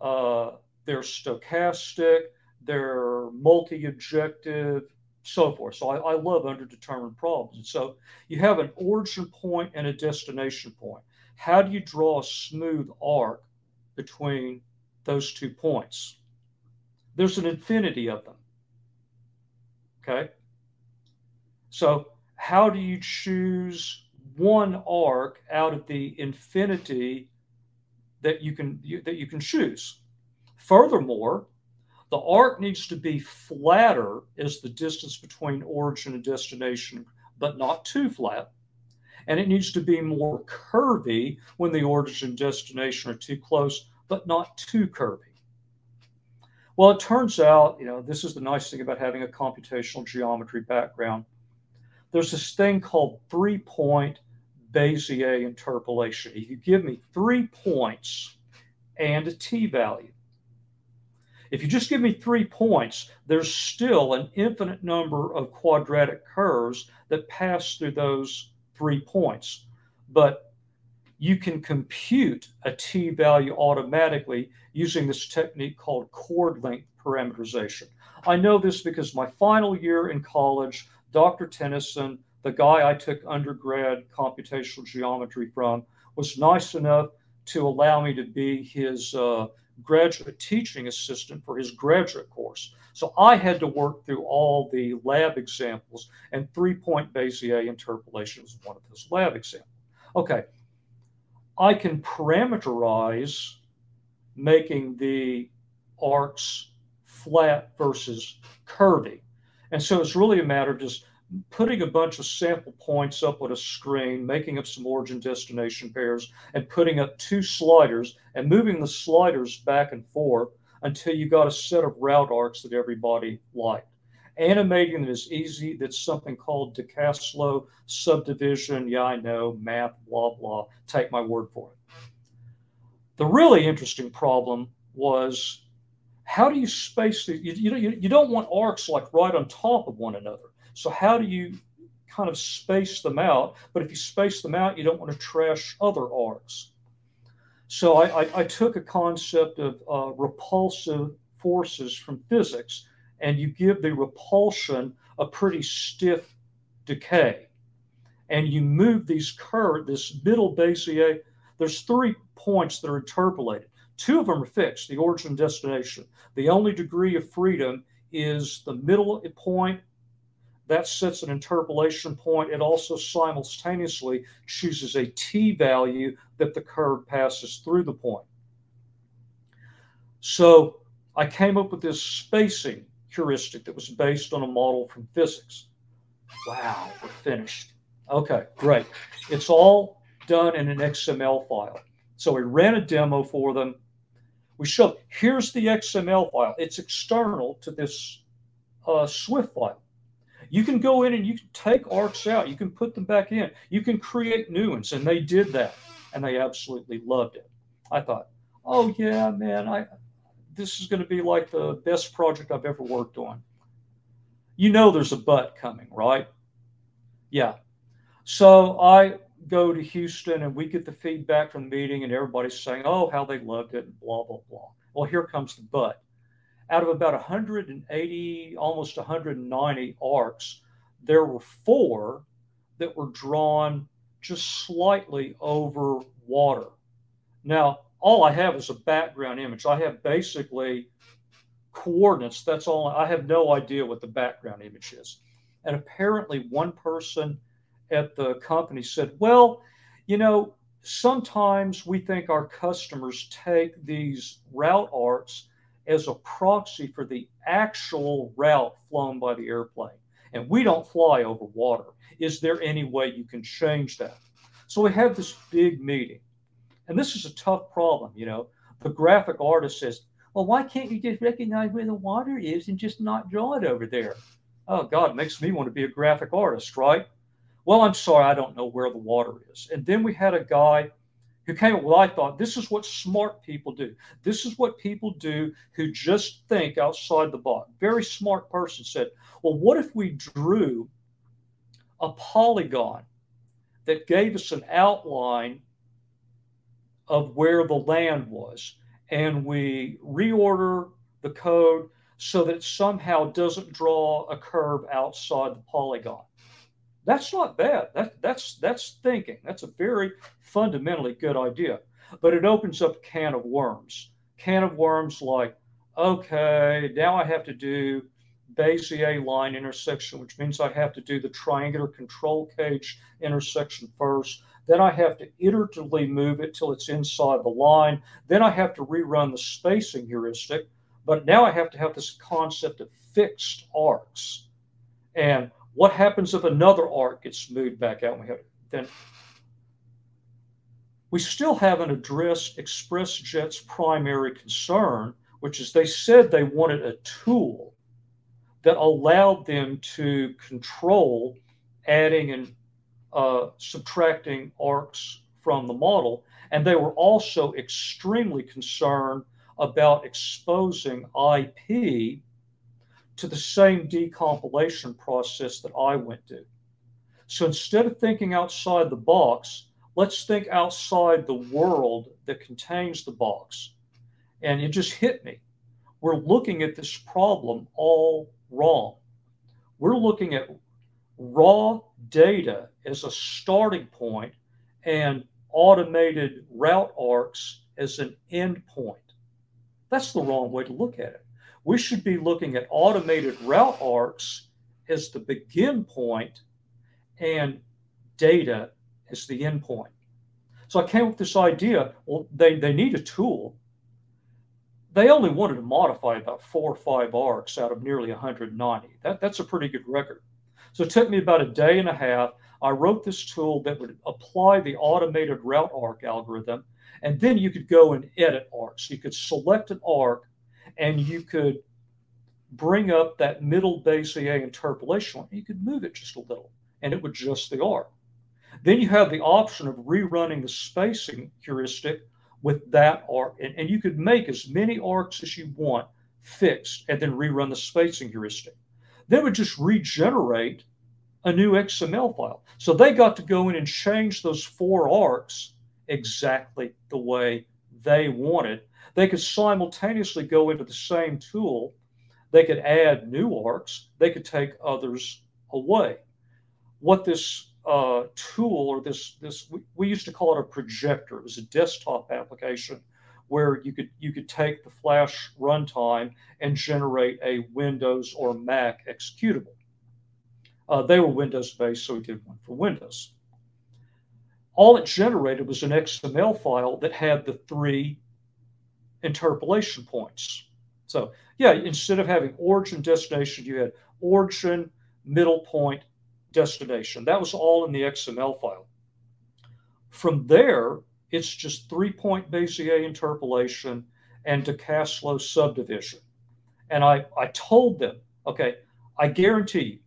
[0.00, 0.52] uh,
[0.84, 2.20] they're stochastic,
[2.62, 4.84] they're multi objective,
[5.22, 5.74] so forth.
[5.74, 7.56] So I, I love underdetermined problems.
[7.56, 7.96] And so
[8.28, 11.04] you have an origin point and a destination point.
[11.36, 13.44] How do you draw a smooth arc
[13.96, 14.62] between
[15.04, 16.18] those two points?
[17.16, 18.36] There's an infinity of them.
[20.02, 20.30] Okay.
[21.70, 24.04] So how do you choose
[24.36, 27.28] one arc out of the infinity
[28.22, 30.00] that you can you, that you can choose?
[30.56, 31.46] Furthermore,
[32.10, 37.04] the arc needs to be flatter as the distance between origin and destination,
[37.38, 38.50] but not too flat.
[39.26, 43.90] And it needs to be more curvy when the origin and destination are too close,
[44.08, 45.20] but not too curvy.
[46.76, 50.06] Well, it turns out, you know, this is the nice thing about having a computational
[50.06, 51.24] geometry background.
[52.12, 54.20] There's this thing called three point
[54.72, 56.32] Bezier interpolation.
[56.34, 58.36] If you give me three points
[58.98, 60.12] and a t value,
[61.50, 66.90] if you just give me three points, there's still an infinite number of quadratic curves
[67.08, 69.66] that pass through those three points.
[70.10, 70.52] But
[71.18, 77.88] you can compute a t value automatically using this technique called chord length parameterization.
[78.26, 81.46] I know this because my final year in college, Dr.
[81.46, 85.84] Tennyson, the guy I took undergrad computational geometry from,
[86.16, 87.08] was nice enough
[87.46, 89.46] to allow me to be his uh,
[89.82, 92.74] graduate teaching assistant for his graduate course.
[92.92, 98.42] So I had to work through all the lab examples, and three point Bezier interpolation
[98.42, 99.70] was one of those lab examples.
[100.16, 100.44] Okay,
[101.58, 103.54] I can parameterize
[104.36, 105.48] making the
[106.02, 106.70] arcs
[107.04, 109.20] flat versus curvy.
[109.70, 111.04] And so it's really a matter of just
[111.50, 115.92] putting a bunch of sample points up on a screen, making up some origin destination
[115.92, 120.48] pairs, and putting up two sliders and moving the sliders back and forth
[120.82, 123.88] until you got a set of route arcs that everybody liked.
[124.38, 125.76] Animating them is easy.
[125.76, 128.88] That's something called de Casteljau subdivision.
[128.88, 130.66] Yeah, I know, math, blah, blah.
[130.86, 131.94] Take my word for it.
[133.16, 135.62] The really interesting problem was
[136.28, 139.88] how do you space the, you, you, you don't want arcs like right on top
[139.88, 140.50] of one another.
[140.74, 141.56] So how do you
[142.06, 143.56] kind of space them out?
[143.72, 146.72] But if you space them out, you don't want to trash other arcs.
[147.68, 152.86] So I, I, I took a concept of uh, repulsive forces from physics,
[153.20, 156.34] and you give the repulsion a pretty stiff
[156.84, 157.46] decay.
[158.28, 161.20] And you move these curve, this middle Bezier,
[161.56, 163.70] there's three points that are interpolated.
[163.98, 166.06] Two of them are fixed, the origin and destination.
[166.34, 169.80] The only degree of freedom is the middle point
[170.68, 172.50] that sets an interpolation point.
[172.50, 178.24] It also simultaneously chooses a t value that the curve passes through the point.
[180.20, 180.80] So
[181.16, 185.66] I came up with this spacing heuristic that was based on a model from physics.
[186.46, 187.72] Wow, we're finished.
[188.10, 188.86] Okay, great.
[189.30, 191.80] It's all done in an XML file.
[192.16, 193.74] So we ran a demo for them.
[194.58, 196.54] We showed, here's the XML file.
[196.58, 198.22] It's external to this
[198.86, 199.80] uh, SWF file
[200.50, 203.32] You can go in and you can take arcs out, you can put them back
[203.32, 204.92] in, you can create new ones.
[204.92, 205.74] And they did that.
[206.12, 207.48] And they absolutely loved it.
[207.92, 208.28] I thought,
[208.64, 209.86] oh yeah, man, I
[210.58, 213.42] this is going to be like the best project I've ever worked on.
[214.56, 216.26] You know there's a but coming, right?
[217.30, 217.54] Yeah.
[218.24, 219.18] So I
[219.48, 223.10] go to Houston and we get the feedback from the meeting and everybody's saying, oh,
[223.10, 224.68] how they loved it and blah, blah, blah.
[224.94, 226.02] Well, here comes the but.
[226.70, 230.60] Out of about 180, almost 190 arcs,
[231.02, 232.24] there were four
[232.78, 233.88] that were drawn
[234.20, 236.68] just slightly over water.
[237.44, 239.66] Now, all I have is a background image.
[239.66, 240.88] I have basically
[241.72, 242.42] coordinates.
[242.42, 242.88] That's all.
[242.88, 245.20] I have no idea what the background image is.
[245.64, 247.38] And apparently, one person
[247.90, 249.62] at the company said, Well,
[250.06, 255.48] you know, sometimes we think our customers take these route arts
[255.86, 259.96] as a proxy for the actual route flown by the airplane.
[260.32, 261.84] And we don't fly over water.
[262.18, 264.18] Is there any way you can change that?
[264.66, 266.20] So we have this big meeting.
[266.88, 268.48] And this is a tough problem, you know.
[268.82, 270.02] The graphic artist says,
[270.34, 273.64] Well, why can't you just recognize where the water is and just not draw it
[273.64, 274.16] over there?
[274.68, 277.06] Oh, God, it makes me want to be a graphic artist, right?
[277.68, 279.68] Well, I'm sorry, I don't know where the water is.
[279.70, 280.90] And then we had a guy
[281.44, 283.94] who came up with, I thought, this is what smart people do.
[284.22, 287.70] This is what people do who just think outside the box.
[287.78, 289.08] Very smart person said,
[289.42, 290.88] well, what if we drew
[292.00, 293.02] a polygon
[293.84, 295.60] that gave us an outline
[297.06, 298.76] of where the land was
[299.10, 300.88] and we reorder
[301.20, 306.22] the code so that it somehow doesn't draw a curve outside the polygon.
[307.08, 307.88] That's not bad.
[307.94, 309.38] That, that's that's thinking.
[309.42, 311.80] That's a very fundamentally good idea.
[312.20, 314.10] But it opens up a can of worms.
[314.36, 315.56] Can of worms like,
[315.96, 318.02] okay, now I have to do
[318.52, 324.42] Bezier line intersection, which means I have to do the triangular control cage intersection first.
[324.66, 328.02] Then I have to iteratively move it till it's inside the line.
[328.26, 330.68] Then I have to rerun the spacing heuristic.
[331.06, 334.48] But now I have to have this concept of fixed arcs.
[335.14, 338.14] And what happens if another arc gets moved back out?
[338.14, 338.88] And we have then
[341.12, 347.74] we still haven't addressed ExpressJet's primary concern, which is they said they wanted a tool
[348.64, 351.38] that allowed them to control
[351.86, 352.52] adding and
[353.12, 356.24] uh, subtracting arcs from the model.
[356.50, 359.22] And they were also extremely concerned
[359.60, 362.18] about exposing IP
[363.18, 366.44] to the same decompilation process that I went to.
[367.26, 369.66] So instead of thinking outside the box,
[369.96, 373.74] let's think outside the world that contains the box.
[374.42, 375.40] And it just hit me.
[376.00, 378.94] We're looking at this problem all wrong.
[379.80, 380.48] We're looking at
[381.18, 384.32] raw data as a starting point
[384.84, 388.98] and automated route arcs as an end point.
[389.90, 391.24] That's the wrong way to look at it
[391.68, 394.48] we should be looking at automated route arcs
[394.88, 396.40] as the begin point
[397.20, 397.60] and
[398.16, 398.70] data
[399.10, 399.92] as the end point.
[400.68, 401.92] So I came up with this idea.
[402.06, 403.54] Well, they, they need a tool.
[404.94, 408.88] They only wanted to modify about four or five arcs out of nearly 190.
[409.02, 410.22] That, that's a pretty good record.
[410.72, 412.30] So it took me about a day and a half.
[412.62, 416.64] I wrote this tool that would apply the automated route arc algorithm,
[417.02, 418.88] and then you could go and edit arcs.
[418.88, 420.27] You could select an arc
[420.78, 421.62] and you could
[422.52, 425.26] bring up that middle Bezier interpolation.
[425.30, 426.50] You could move it just a little
[426.82, 427.90] and it would adjust the arc.
[428.62, 432.08] Then you have the option of rerunning the spacing heuristic
[432.42, 433.36] with that arc.
[433.40, 435.86] And, and you could make as many arcs as you want
[436.22, 438.56] fixed and then rerun the spacing heuristic.
[439.08, 440.64] Then would just regenerate
[441.24, 442.42] a new XML file.
[442.58, 445.54] So they got to go in and change those four arcs
[445.88, 447.46] exactly the way
[447.82, 448.62] they wanted
[448.98, 451.72] they could simultaneously go into the same tool.
[452.32, 453.90] They could add new arcs.
[454.00, 455.22] They could take others
[455.52, 455.98] away.
[456.80, 461.16] What this uh, tool or this this we, we used to call it a projector.
[461.16, 462.80] It was a desktop application
[463.28, 468.84] where you could you could take the Flash runtime and generate a Windows or Mac
[468.88, 469.54] executable.
[470.68, 473.12] Uh, they were Windows based, so we did one for Windows.
[474.56, 478.00] All it generated was an XML file that had the three
[479.02, 480.44] interpolation points.
[480.86, 484.70] So yeah, instead of having origin destination, you had origin,
[485.04, 485.82] middle point,
[486.32, 487.04] destination.
[487.04, 488.66] That was all in the XML file.
[489.90, 490.78] From there,
[491.10, 493.84] it's just three-point Bezier interpolation
[494.24, 496.00] and de Casteljau subdivision.
[496.70, 497.96] And I, I told them,
[498.26, 498.56] okay,
[498.98, 499.78] I guarantee you,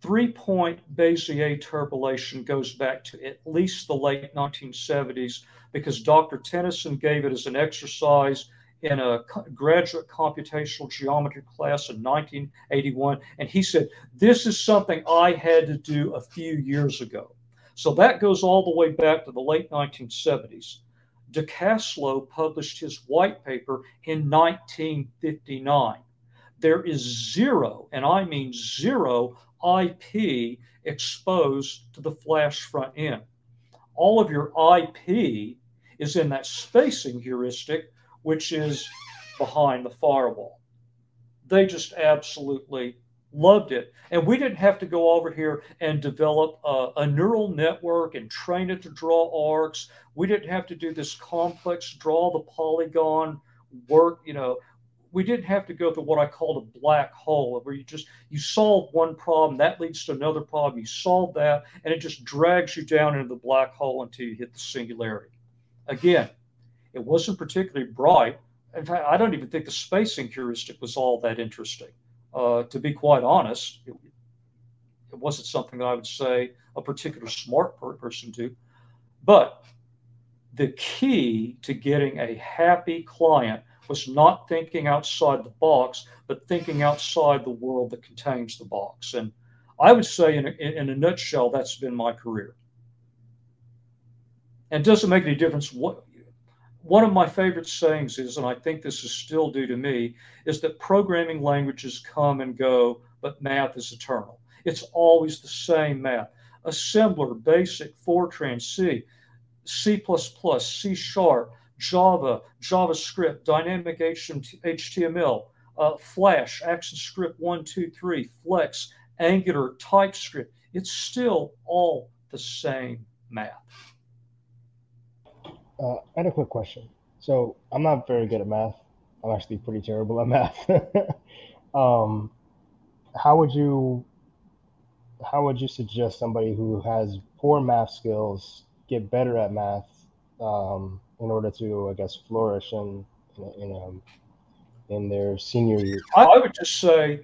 [0.00, 5.42] three point Bezier interpolation goes back to at least the late 1970s
[5.72, 6.38] because Dr.
[6.38, 8.48] Tennyson gave it as an exercise
[8.82, 9.24] in a
[9.54, 13.18] graduate computational geometry class in 1981.
[13.38, 17.34] And he said, This is something I had to do a few years ago.
[17.74, 20.78] So that goes all the way back to the late 1970s.
[21.30, 25.98] De DeCaslow published his white paper in 1959.
[26.60, 33.22] There is zero, and I mean zero, IP exposed to the flash front end.
[33.94, 35.56] All of your IP
[35.98, 37.92] is in that spacing heuristic,
[38.22, 38.88] which is
[39.38, 40.60] behind the firewall.
[41.46, 42.96] They just absolutely
[43.32, 43.92] loved it.
[44.10, 48.30] And we didn't have to go over here and develop a, a, neural network and
[48.30, 49.90] train it to draw arcs.
[50.14, 53.40] We didn't have to do this complex draw the polygon
[53.88, 54.20] work.
[54.24, 54.58] You know,
[55.12, 58.06] we didn't have to go to what I called a black hole where you just
[58.30, 62.24] you solve one problem that leads to another problem you solve that and it just
[62.24, 65.34] drags you down into the black hole until you hit the singularity.
[65.86, 66.28] Again
[66.92, 68.38] it wasn't particularly bright.
[68.76, 71.88] In fact i don't even think the spacing heuristic was all that interesting.
[72.34, 73.94] Uh, to be quite honest it,
[75.12, 78.54] it, wasn't something that i would say a particular smart person do.
[79.24, 79.64] But
[80.54, 86.82] the key to getting a happy client was not thinking outside the box, but thinking
[86.82, 89.14] outside the world that contains the box.
[89.14, 89.32] And
[89.80, 92.54] I would say, in a, in a nutshell, that's been my career.
[94.70, 96.04] And it doesn't make any difference what.
[96.82, 100.14] One of my favorite sayings is, and I think this is still due to me,
[100.46, 104.40] is that programming languages come and go, but math is eternal.
[104.64, 106.30] It's always the same math.
[106.64, 109.02] Assembler, BASIC, Fortran, C,
[109.64, 110.02] C++,
[110.60, 115.44] C Sharp, Java, JavaScript, dynamic HTML,
[115.78, 120.52] uh, Flash, ActionScript 1, 2, 3, Flex, Angular, TypeScript.
[120.74, 123.94] It's still all the same math.
[125.80, 126.88] Uh, I had a quick question.
[127.20, 128.76] So I'm not very good at math.
[129.22, 130.70] I'm actually pretty terrible at math.
[131.74, 132.30] um,
[133.16, 134.04] how would you
[135.30, 139.88] how would you suggest somebody who has poor math skills get better at math
[140.40, 143.04] um, in order to, I guess, flourish in
[143.38, 144.02] in, in, um,
[144.88, 146.00] in their senior year?
[146.16, 147.20] I would just say,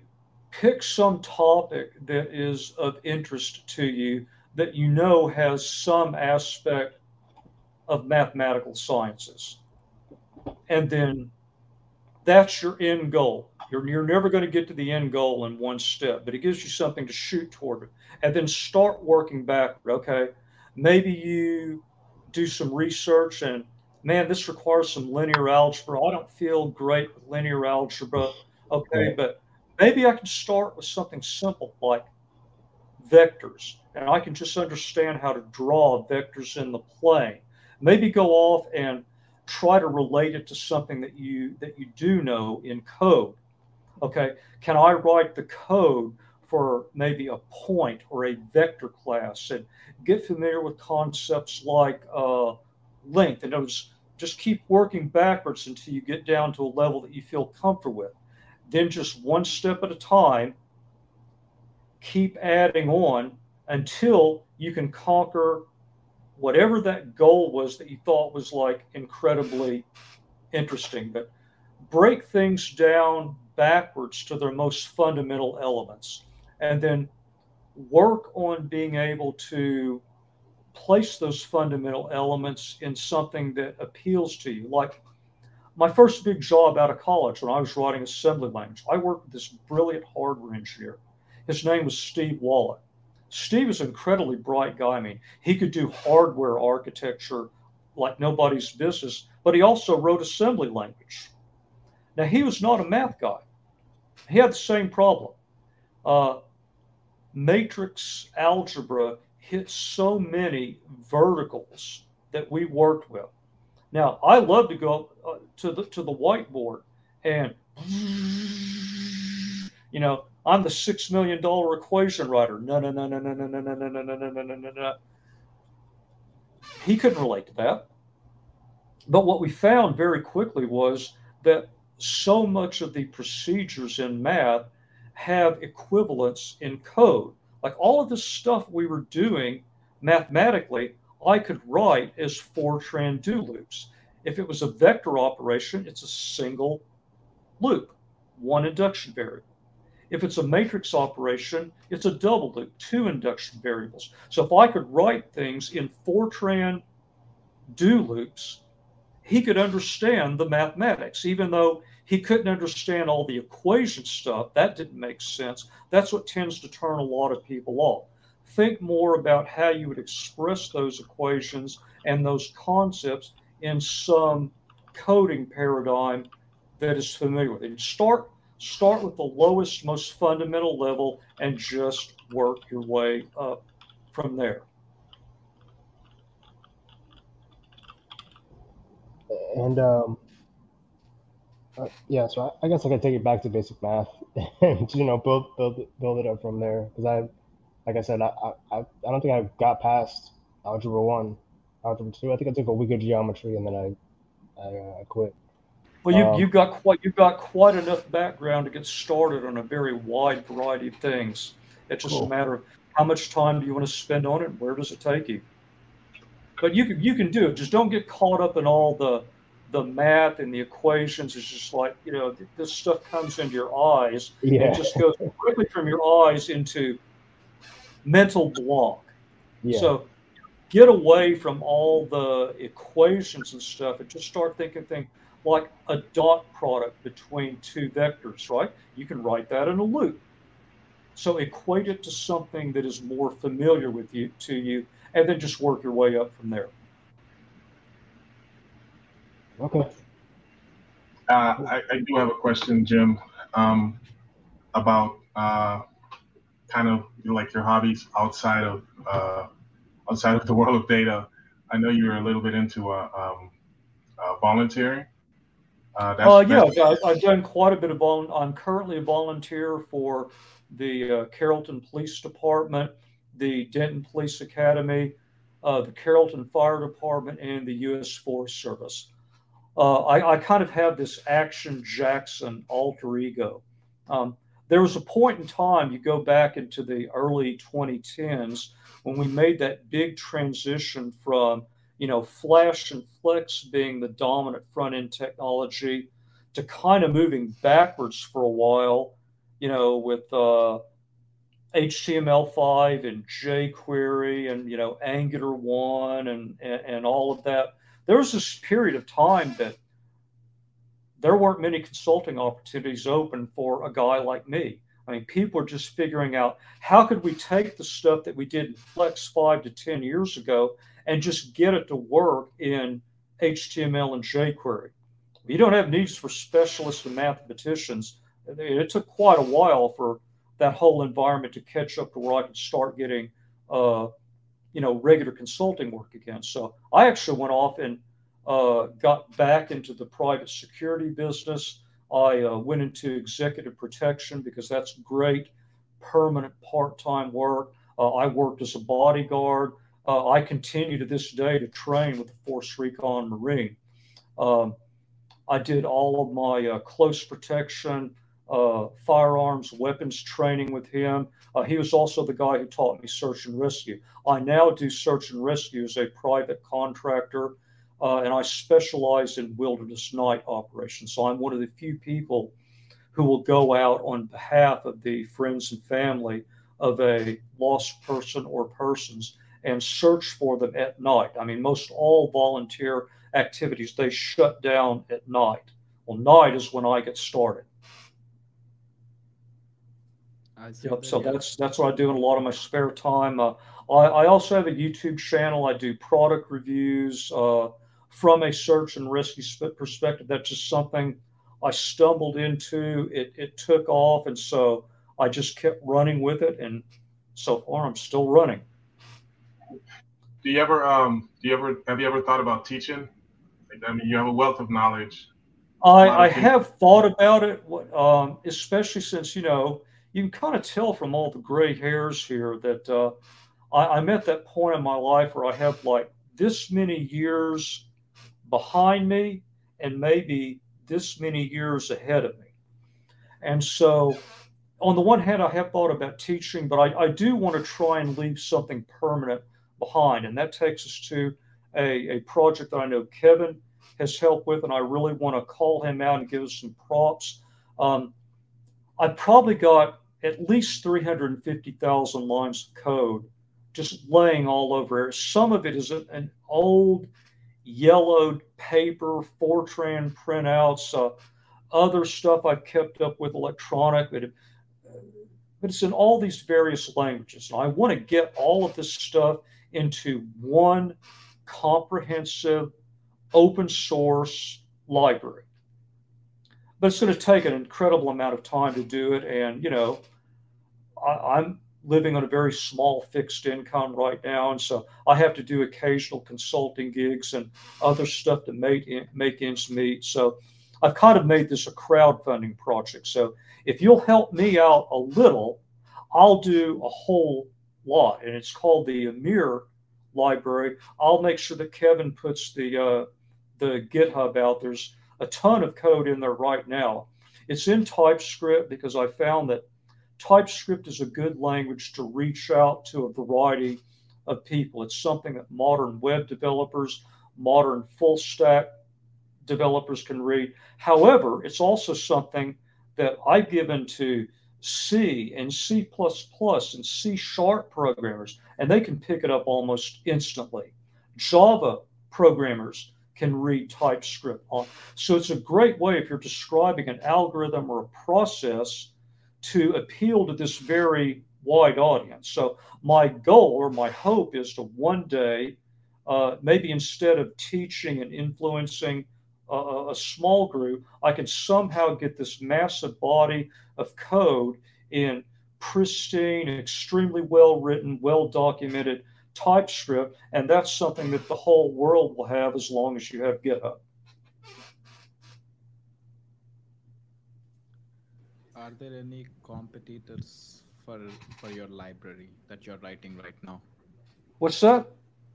[0.51, 6.99] pick some topic that is of interest to you that you know has some aspect
[7.89, 9.59] of mathematical sciences,
[10.69, 11.31] and then
[12.25, 13.51] that's your end goal.
[13.71, 16.39] You're, you're never going to get to the end goal in one step, but it
[16.39, 17.91] gives you something to shoot toward.
[18.23, 19.93] And then start working backward.
[19.93, 20.29] Okay,
[20.77, 21.83] maybe you
[22.33, 23.65] do some research and
[24.05, 26.01] man, this requires some linear algebra.
[26.03, 28.31] I don't feel great with linear algebra.
[28.71, 29.43] Okay, but
[29.81, 32.05] maybe I can start with something simple like
[33.09, 37.39] vectors, and I can just understand how to draw vectors in the plane.
[37.81, 39.05] Maybe go off and
[39.47, 43.35] try to relate it to something that you that you do know in code.
[44.03, 46.15] Okay, can I write the code
[46.47, 49.65] for maybe a point or a vector class and
[50.05, 52.55] get familiar with concepts like uh,
[53.07, 53.45] length?
[53.45, 57.23] And those just keep working backwards until you get down to a level that you
[57.23, 58.13] feel comfortable with.
[58.71, 60.55] Then just one step at a time,
[62.01, 63.33] keep adding on
[63.69, 65.63] until you can conquer
[66.37, 69.85] whatever that goal was that you thought was like incredibly
[70.53, 71.11] interesting.
[71.11, 71.31] But
[71.91, 76.25] break things down backwards to their most fundamental elements
[76.61, 77.09] and then
[77.91, 80.01] work on being able to
[80.75, 84.69] place those fundamental elements in something that appeals to you.
[84.69, 85.01] Like
[85.77, 89.25] my first big job out of college when I was writing assembly language, I worked
[89.25, 90.99] with this brilliant hardware engineer.
[91.47, 92.81] His name was Steve Wallet.
[93.29, 94.97] Steve is an incredibly bright guy.
[94.97, 97.49] I mean, he could do hardware architecture
[97.97, 101.31] like nobody's business, but he also wrote assembly language.
[102.17, 103.39] Now, he was not a math guy.
[104.29, 105.33] He had the same problem.
[106.07, 106.39] Uh,
[107.35, 109.17] matrix algebra
[109.49, 110.79] hit so many
[111.11, 113.27] verticals that we worked with.
[113.93, 116.83] Now, I love to go uh, to the to the whiteboard
[117.23, 117.55] and
[119.91, 122.59] you know, I'm the six million dollar equation writer.
[122.59, 124.95] No, no, no, no, no, no, no, no, no, no, no, no, no, no, no.
[126.85, 127.87] He couldn't relate to that.
[129.09, 131.69] But what we found very quickly was that
[131.99, 134.65] so much of the procedures in math
[135.13, 137.35] have equivalents in code.
[137.65, 139.65] Like all of this stuff we were doing
[140.03, 140.95] mathematically,
[141.27, 143.89] I could write as Fortran do loops.
[144.25, 146.83] If it was a vector operation, it's a single
[147.61, 147.95] loop,
[148.39, 149.49] one induction variable.
[150.11, 154.13] If it's a matrix operation, it's a double loop, two induction variables.
[154.29, 156.83] So if I could write things in Fortran
[157.77, 158.61] do loops,
[159.23, 164.53] he could understand the mathematics, even though he couldn't understand all the equation stuff.
[164.55, 165.69] That didn't make sense.
[165.91, 168.05] That's what tends to turn a lot of people off.
[168.47, 173.33] Think more about how you would express those equations and those concepts
[173.63, 174.51] in some
[174.93, 176.27] coding paradigm
[176.79, 177.81] that is familiar with it.
[177.81, 183.63] Start start with the lowest, most fundamental level and just work your way up
[184.13, 184.63] from there.
[189.57, 190.17] And um,
[191.77, 194.09] uh, yeah, so I, I, guess I could take it back to basic math
[194.63, 197.29] and you know build build build it up from there because I,
[197.87, 198.31] like I said, I,
[198.71, 200.31] I I don't think I got past
[200.65, 201.37] algebra one,
[201.85, 202.33] algebra two.
[202.33, 203.97] I think I took a week of geometry and then I
[204.61, 205.35] I, uh, quit.
[206.05, 209.57] Well, you um, you've got quite you've got quite enough background to get started on
[209.57, 211.55] a very wide variety of things.
[211.91, 212.27] It's just cool.
[212.27, 214.75] a matter of how much time do you want to spend on it, and where
[214.75, 215.41] does it take you.
[216.61, 217.55] But you can you can do it.
[217.55, 219.25] Just don't get caught up in all the
[219.75, 221.35] the math and the equations.
[221.35, 224.31] is just like you know this stuff comes into your eyes.
[224.41, 224.71] Yeah.
[224.71, 226.97] It just goes quickly from your eyes into
[228.05, 229.05] mental block.
[229.65, 229.81] Yeah.
[229.81, 230.07] So
[230.71, 235.09] get away from all the equations and stuff and just start thinking things
[235.45, 238.71] like a dot product between two vectors, right?
[238.95, 240.21] You can write that in a loop.
[241.17, 245.41] So equate it to something that is more familiar with you to you, and then
[245.41, 246.69] just work your way up from there.
[249.61, 249.87] Okay.
[251.29, 253.19] Uh, I, I, do have a question, Jim,
[253.55, 253.99] um,
[254.75, 255.83] about uh,
[256.69, 259.47] kind of like your hobbies outside of uh,
[260.11, 261.29] outside of the world of data.
[261.71, 263.51] I know you're a little bit into uh, um,
[264.19, 265.07] uh, volunteering.
[265.97, 267.03] Uh, uh, yeah, that's...
[267.05, 268.33] I've done quite a bit of vol.
[268.33, 270.31] I'm currently a volunteer for
[270.77, 272.91] the uh, Carrollton Police Department,
[273.37, 275.13] the Denton Police Academy,
[275.63, 278.15] uh, the Carrollton Fire Department, and the U.S.
[278.17, 279.13] Forest Service.
[279.77, 283.63] Uh, I, I, kind of have this Action Jackson alter ego.
[284.09, 284.37] Um,
[284.69, 288.69] there was a point in time, you go back into the early 2010s,
[289.03, 291.67] when we made that big transition from
[291.99, 296.09] you know, Flash and Flex being the dominant front end technology
[296.55, 299.15] to kind of moving backwards for a while,
[299.61, 300.79] you know, with uh,
[301.75, 307.75] HTML5 and jQuery and, you know, Angular 1 and, and, and all of that.
[308.07, 309.77] There was this period of time that
[311.21, 314.81] there weren't many consulting opportunities open for a guy like me.
[315.07, 318.45] I mean, people are just figuring out how could we take the stuff that we
[318.45, 320.77] did in Flex five to 10 years ago
[321.07, 323.03] and just get it to work in
[323.43, 324.91] HTML and jQuery.
[325.47, 328.21] You don't have needs for specialists and mathematicians.
[328.47, 330.21] It took quite a while for
[330.59, 333.31] that whole environment to catch up to where I could start getting,
[333.69, 334.09] uh,
[334.75, 336.43] you know, regular consulting work again.
[336.43, 337.99] So I actually went off and
[338.47, 341.81] uh, got back into the private security business.
[342.13, 345.49] I uh, went into executive protection because that's great,
[346.01, 347.73] permanent part-time work.
[347.99, 349.73] Uh, I worked as a bodyguard.
[350.07, 353.77] Uh, I continue to this day to train with the Force Recon Marine.
[354.39, 354.75] Um,
[355.49, 358.15] I did all of my uh, close protection,
[358.51, 361.29] uh, firearms, weapons training with him.
[361.55, 364.01] Uh, he was also the guy who taught me search and rescue.
[364.27, 367.57] I now do search and rescue as a private contractor,
[368.01, 371.13] uh, and I specialize in wilderness night operations.
[371.13, 372.53] So I'm one of the few people
[373.13, 376.45] who will go out on behalf of the friends and family
[376.81, 381.31] of a lost person or persons and search for them at night.
[381.41, 385.63] I mean, most all volunteer activities they shut down at night.
[386.07, 387.65] Well, night is when I get started.
[390.83, 393.41] Yep, so that's that's what I do in a lot of my spare time.
[393.41, 393.55] Uh,
[393.91, 395.67] I, I, also have a YouTube channel.
[395.67, 397.69] I do product reviews uh,
[398.11, 400.27] from a search and rescue perspective.
[400.29, 401.17] That's just something
[401.63, 403.09] I stumbled into.
[403.13, 404.87] It, it took off, and so
[405.19, 406.59] I just kept running with it.
[406.61, 406.83] And
[407.35, 408.61] so far, I'm still running
[410.45, 413.09] do you ever um do you ever have you ever thought about teaching?
[413.89, 415.29] I mean, you have a wealth of knowledge.
[415.83, 417.63] I, I have thought about it,
[417.93, 419.83] um, especially since you know
[420.15, 423.11] you can kind of tell from all the gray hairs here that uh,
[423.77, 427.89] I, I'm at that point in my life where I have like this many years
[428.49, 429.43] behind me
[429.81, 432.47] and maybe this many years ahead of me.
[433.43, 434.17] And so,
[434.81, 437.63] on the one hand, I have thought about teaching, but I, I do want to
[437.63, 439.43] try and leave something permanent
[439.81, 440.27] behind.
[440.27, 441.35] And that takes us to
[441.77, 443.61] a, a project that I know Kevin
[443.99, 446.77] has helped with, and I really want to call him out and give us some
[446.87, 447.43] props.
[447.81, 448.15] Um,
[448.99, 453.25] I probably got at least 350,000 lines of code
[453.75, 455.15] just laying all over it.
[455.15, 457.07] Some of it is an old
[457.65, 461.15] yellowed paper, Fortran printouts, uh,
[461.73, 464.23] other stuff I've kept up with electronic, but,
[465.61, 467.51] but it's in all these various languages.
[467.51, 469.39] And I want to get all of this stuff
[469.73, 470.95] into one
[471.47, 472.71] comprehensive
[473.33, 475.43] open source library.
[476.79, 479.25] But it's going to take an incredible amount of time to do it.
[479.25, 479.99] And, you know,
[481.07, 484.51] I, am living on a very small fixed income right now.
[484.51, 487.51] And so I have to do occasional consulting gigs and
[487.83, 490.05] other stuff to make, make ends meet.
[490.05, 490.39] So
[490.83, 493.07] I've kind of made this a crowdfunding project.
[493.07, 493.35] So
[493.67, 495.61] if you'll help me out a little,
[496.13, 497.49] I'll do a whole
[497.85, 498.25] lot.
[498.25, 499.63] And it's called the AMYR
[500.15, 500.77] library.
[501.01, 503.05] I'll make sure that Kevin puts the uh,
[503.59, 504.61] the GitHub out.
[504.61, 507.09] There's a ton of code in there right now.
[507.49, 509.69] It's in TypeScript because I found that
[510.19, 513.81] TypeScript is a good language to reach out to a variety
[514.27, 514.83] of people.
[514.83, 517.05] It's something that modern web developers,
[517.37, 518.69] modern full stack
[519.45, 520.55] developers can read.
[520.79, 522.57] However, it's also something
[522.97, 524.27] that I've given to
[524.61, 530.73] C and C and C sharp programmers, and they can pick it up almost instantly.
[531.17, 534.45] Java programmers can read TypeScript.
[534.95, 538.93] So it's a great way if you're describing an algorithm or a process
[539.53, 542.31] to appeal to this very wide audience.
[542.31, 545.57] So my goal or my hope is to one day,
[546.07, 549.05] uh, maybe instead of teaching and influencing
[549.51, 554.57] a, a small group, I can somehow get this massive body of code
[554.91, 555.25] in
[555.61, 559.03] pristine, extremely well written, well documented
[559.35, 563.43] TypeScript, and that's something that the whole world will have as long as you have
[563.43, 563.77] GitHub.
[568.65, 570.99] Are there any competitors for
[571.39, 573.61] for your library that you're writing right now?
[574.39, 574.87] What's that?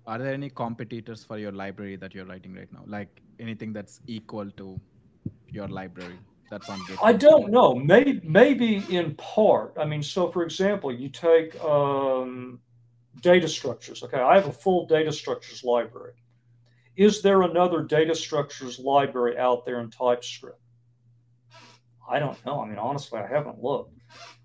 [0.07, 2.82] Are there any competitors for your library that you're writing right now?
[2.88, 4.82] Like anything that's equal to
[5.47, 6.17] your library
[6.49, 7.03] that's on GitHub?
[7.03, 7.75] I don't know.
[7.75, 9.77] Maybe maybe in part.
[9.77, 12.59] I mean, so for example, you take um,
[13.21, 14.01] data structures.
[14.01, 16.15] Okay, I have a full data structures library.
[16.95, 20.59] Is there another data structures library out there in TypeScript?
[22.10, 22.62] I don't know.
[22.62, 23.93] I mean, honestly, I haven't looked.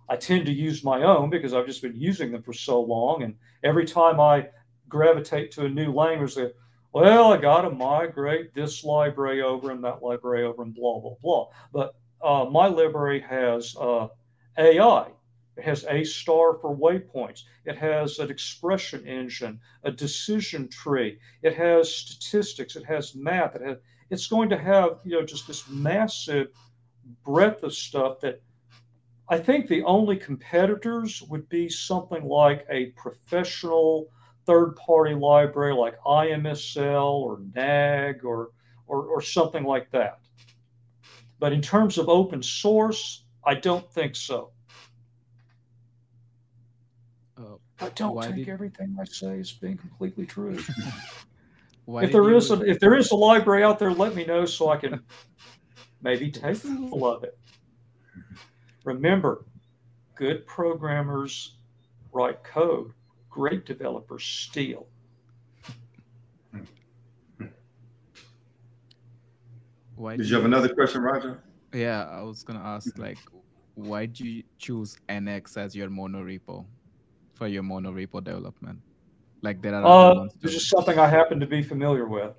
[0.09, 3.23] I tend to use my own because I've just been using them for so long.
[3.23, 4.49] And every time I
[4.89, 6.51] gravitate to a new language, they,
[6.93, 11.15] well, I got to migrate this library over and that library over and blah, blah,
[11.23, 11.47] blah.
[11.73, 14.09] But uh, my library has uh,
[14.59, 15.09] AI.
[15.57, 17.43] It has A star for waypoints.
[17.65, 21.19] It has an expression engine, a decision tree.
[21.43, 22.77] It has statistics.
[22.77, 23.55] It has math.
[23.57, 23.77] It has,
[24.11, 26.49] it's going to have, you know, just this massive
[27.25, 28.41] breadth of stuff that
[29.29, 34.09] I think the only competitors would be something like a professional
[34.45, 38.51] third party library like IMSL or NAG or,
[38.87, 40.19] or, or something like that.
[41.39, 44.51] But in terms of open source, I don't think so.
[47.39, 48.49] Uh, I don't think did...
[48.49, 50.59] everything I say is being completely true.
[51.89, 54.69] if there is a, if there is a library out there, let me know so
[54.69, 55.01] I can
[56.05, 57.37] maybe take full of it.
[58.85, 59.45] Remember,
[60.15, 61.57] good programmers
[62.13, 62.93] write code,
[63.31, 64.87] great developers steal.
[69.97, 71.43] Why did you have another question, Roger?
[71.73, 73.19] Yeah, I was gonna ask like,
[73.75, 76.67] why do you choose NX as your monorepo
[77.35, 78.81] for your monorepo development?
[79.41, 79.85] Like there are.
[79.85, 82.35] Uh, it's just something I happen to be familiar with,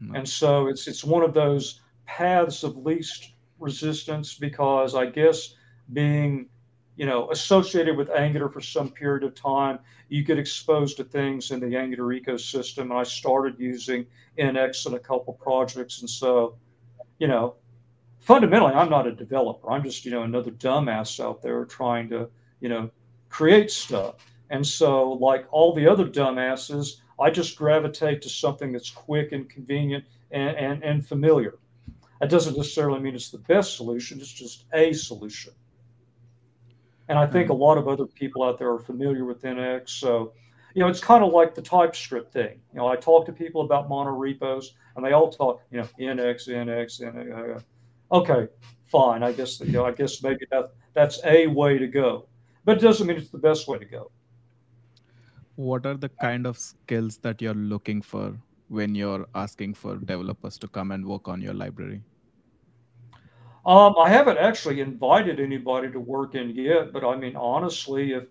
[0.00, 0.14] no.
[0.14, 5.54] and so it's it's one of those paths of least resistance because I guess
[5.92, 6.48] being
[6.96, 9.78] you know associated with Angular for some period of time,
[10.08, 12.82] you get exposed to things in the Angular ecosystem.
[12.82, 14.06] And I started using
[14.38, 16.56] NX in a couple projects, and so
[17.18, 17.56] you know
[18.20, 19.70] fundamentally I'm not a developer.
[19.70, 22.28] I'm just you know another dumbass out there trying to
[22.60, 22.90] you know
[23.28, 24.14] create stuff.
[24.50, 29.48] And so like all the other dumbasses, I just gravitate to something that's quick and
[29.48, 31.58] convenient and, and, and familiar.
[32.20, 35.52] That doesn't necessarily mean it's the best solution, it's just a solution.
[37.08, 37.52] And I think hmm.
[37.52, 39.90] a lot of other people out there are familiar with NX.
[39.90, 40.32] So,
[40.74, 42.60] you know, it's kind of like the TypeScript thing.
[42.72, 46.48] You know, I talk to people about monorepos and they all talk, you know, NX,
[46.48, 47.62] NX, NX.
[48.10, 48.48] Okay,
[48.86, 49.22] fine.
[49.22, 52.26] I guess, you know, I guess maybe that that's a way to go,
[52.64, 54.10] but it doesn't mean it's the best way to go.
[55.56, 58.36] What are the kind of skills that you're looking for
[58.68, 62.02] when you're asking for developers to come and work on your library?
[63.66, 68.24] Um, I haven't actually invited anybody to work in yet, but I mean, honestly, if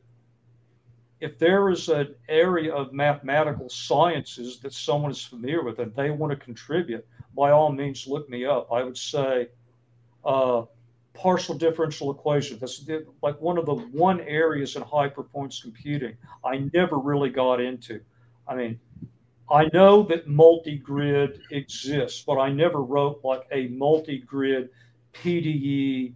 [1.19, 6.11] if there is an area of mathematical sciences that someone is familiar with and they
[6.11, 8.67] want to contribute, by all means, look me up.
[8.71, 9.47] I would say
[10.25, 10.63] uh,
[11.13, 12.57] partial differential equation.
[12.59, 12.85] That's
[13.21, 18.01] like one of the one areas in high performance computing I never really got into.
[18.47, 18.79] I mean,
[19.53, 24.69] I know that multi-grid exists, but I never wrote like a multi-grid
[25.13, 26.15] PDE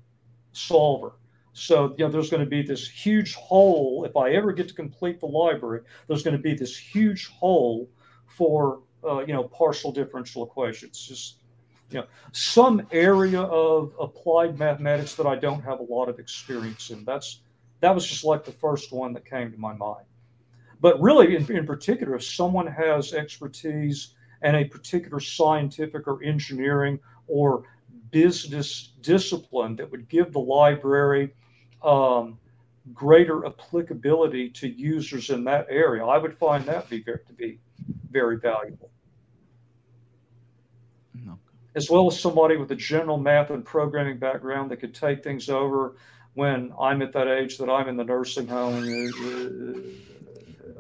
[0.53, 1.11] solver.
[1.53, 4.05] So, you know, there's going to be this huge hole.
[4.05, 7.88] If I ever get to complete the library, there's going to be this huge hole
[8.25, 10.99] for, uh, you know, partial differential equations.
[11.07, 11.35] Just,
[11.91, 16.89] you know, some area of applied mathematics that I don't have a lot of experience
[16.89, 17.05] in.
[17.05, 17.41] That's,
[17.81, 20.07] that was just like the first one that came to my mind.
[20.80, 26.99] But really, in, in particular, if someone has expertise and a particular scientific or engineering
[27.28, 27.63] or
[28.11, 31.34] business discipline that would give the library
[31.84, 32.38] um,
[32.93, 37.59] greater applicability to users in that area, I would find that be very, to be
[38.11, 38.91] very valuable.
[41.13, 41.39] No.
[41.75, 45.49] As well as somebody with a general math and programming background that could take things
[45.49, 45.95] over
[46.36, 48.84] when I'm at that age that I'm in the nursing home.
[48.84, 49.82] Uh, uh,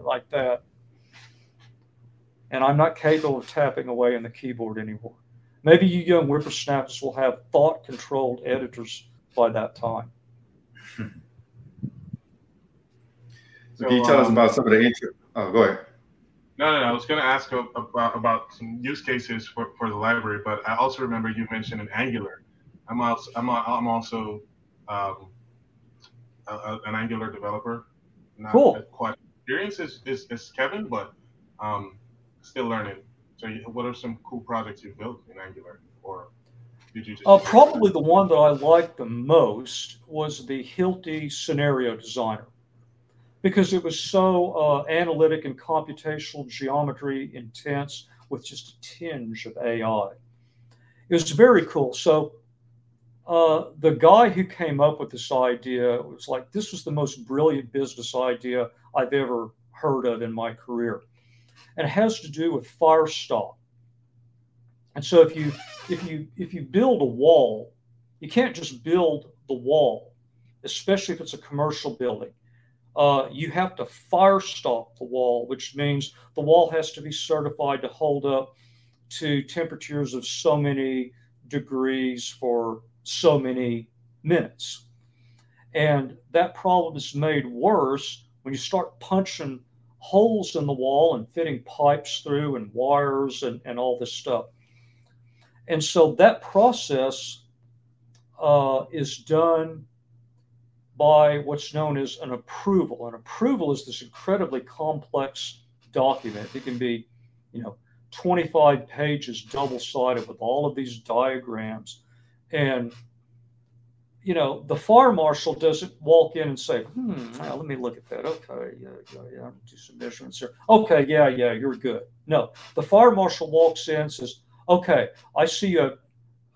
[0.07, 0.63] Like that.
[2.49, 5.15] And I'm not capable of tapping away on the keyboard anymore.
[5.63, 10.09] Maybe you young whippersnappers will have thought controlled editors by that time.
[13.75, 15.09] So, Can you tell um, us about some of the intro?
[15.35, 15.85] Oh, go ahead.
[16.57, 16.85] No, no, no.
[16.85, 20.67] I was going to ask about, about some use cases for, for the library, but
[20.67, 22.43] I also remember you mentioned an Angular.
[22.89, 24.41] I'm also I'm, I'm also
[24.87, 25.27] um,
[26.47, 27.87] a, an Angular developer.
[28.37, 28.81] Not cool.
[28.91, 29.15] Quite
[29.47, 31.13] experience is, is, is Kevin, but
[31.61, 31.97] um,
[32.41, 32.97] still learning.
[33.37, 36.29] So, you, what are some cool projects you've built in Angular, or
[36.93, 37.25] did you just?
[37.25, 42.47] Uh, probably the one that I liked the most was the Hilti Scenario Designer,
[43.41, 49.55] because it was so uh, analytic and computational geometry intense with just a tinge of
[49.63, 50.09] AI.
[51.09, 51.93] It was very cool.
[51.93, 52.33] So
[53.27, 57.27] uh, the guy who came up with this idea was like, this was the most
[57.27, 61.01] brilliant business idea I've ever heard of in my career.
[61.75, 63.55] And it has to do with firestop.
[64.95, 65.51] And so if you
[65.89, 67.73] if you if you build a wall,
[68.19, 70.13] you can't just build the wall,
[70.63, 72.31] especially if it's a commercial building.
[72.95, 77.81] Uh, you have to firestop the wall, which means the wall has to be certified
[77.83, 78.55] to hold up
[79.09, 81.11] to temperatures of so many
[81.47, 83.89] degrees for so many
[84.23, 84.85] minutes.
[85.73, 89.61] And that problem is made worse when you start punching
[89.99, 94.45] holes in the wall and fitting pipes through and wires and, and all this stuff.
[95.67, 97.43] And so that process
[98.39, 99.85] uh, is done
[100.97, 103.07] by what's known as an approval.
[103.07, 106.49] An approval is this incredibly complex document.
[106.55, 107.07] It can be,
[107.51, 107.75] you know,
[108.11, 112.03] 25 pages double sided with all of these diagrams.
[112.51, 112.93] And
[114.27, 117.95] you know, the fire marshal doesn't walk in and say, hmm, well, let me look
[117.95, 118.25] at that.
[118.25, 120.51] Okay, yeah, yeah, yeah, do some measurements here.
[120.67, 122.01] Okay, yeah, yeah, you're good.
[122.25, 125.93] No, the fire marshal walks in and says, okay, I see a,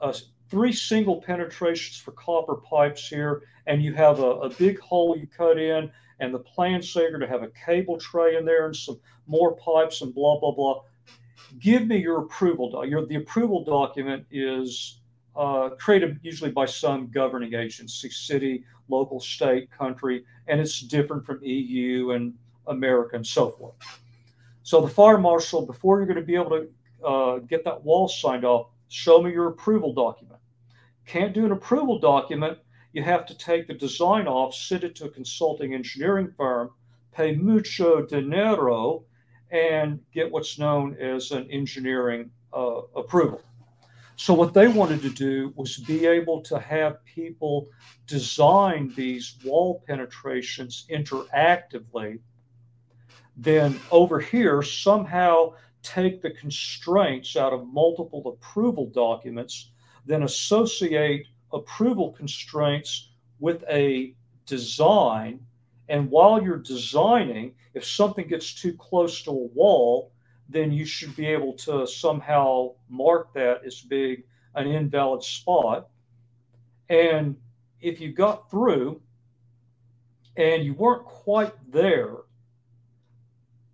[0.02, 0.14] a
[0.50, 5.26] three single penetrations for copper pipes here, and you have a, a big hole you
[5.26, 5.90] cut in,
[6.20, 10.02] and the plan sager to have a cable tray in there and some more pipes
[10.02, 10.82] and blah, blah, blah.
[11.58, 12.70] Give me your approval.
[12.70, 12.88] Doc.
[12.88, 15.01] Your, the approval document is
[15.36, 21.40] uh, created usually by some governing agency, city, local, state, country, and it's different from
[21.44, 22.34] EU and
[22.68, 23.76] America and so forth.
[24.64, 28.08] So the fire marshal, before you're going to be able to uh, get that wall
[28.08, 30.40] signed off, show me your approval document.
[31.06, 32.60] Can't do an approval document.
[32.94, 36.72] You have to take the design off, send it to a consulting engineering firm,
[37.12, 39.06] pay mucho dinero,
[39.50, 43.42] and get what's known as an engineering uh, approval.
[44.16, 47.68] So, what they wanted to do was be able to have people
[48.06, 52.20] design these wall penetrations interactively.
[53.36, 59.72] Then, over here, somehow take the constraints out of multiple approval documents,
[60.06, 65.40] then associate approval constraints with a design.
[65.90, 70.12] And while you're designing, if something gets too close to a wall,
[70.52, 74.24] then you should be able to somehow mark that as being
[74.56, 75.90] an invalid spot.
[76.90, 77.38] And
[77.80, 79.02] if you got through
[80.36, 82.16] and you weren't quite there,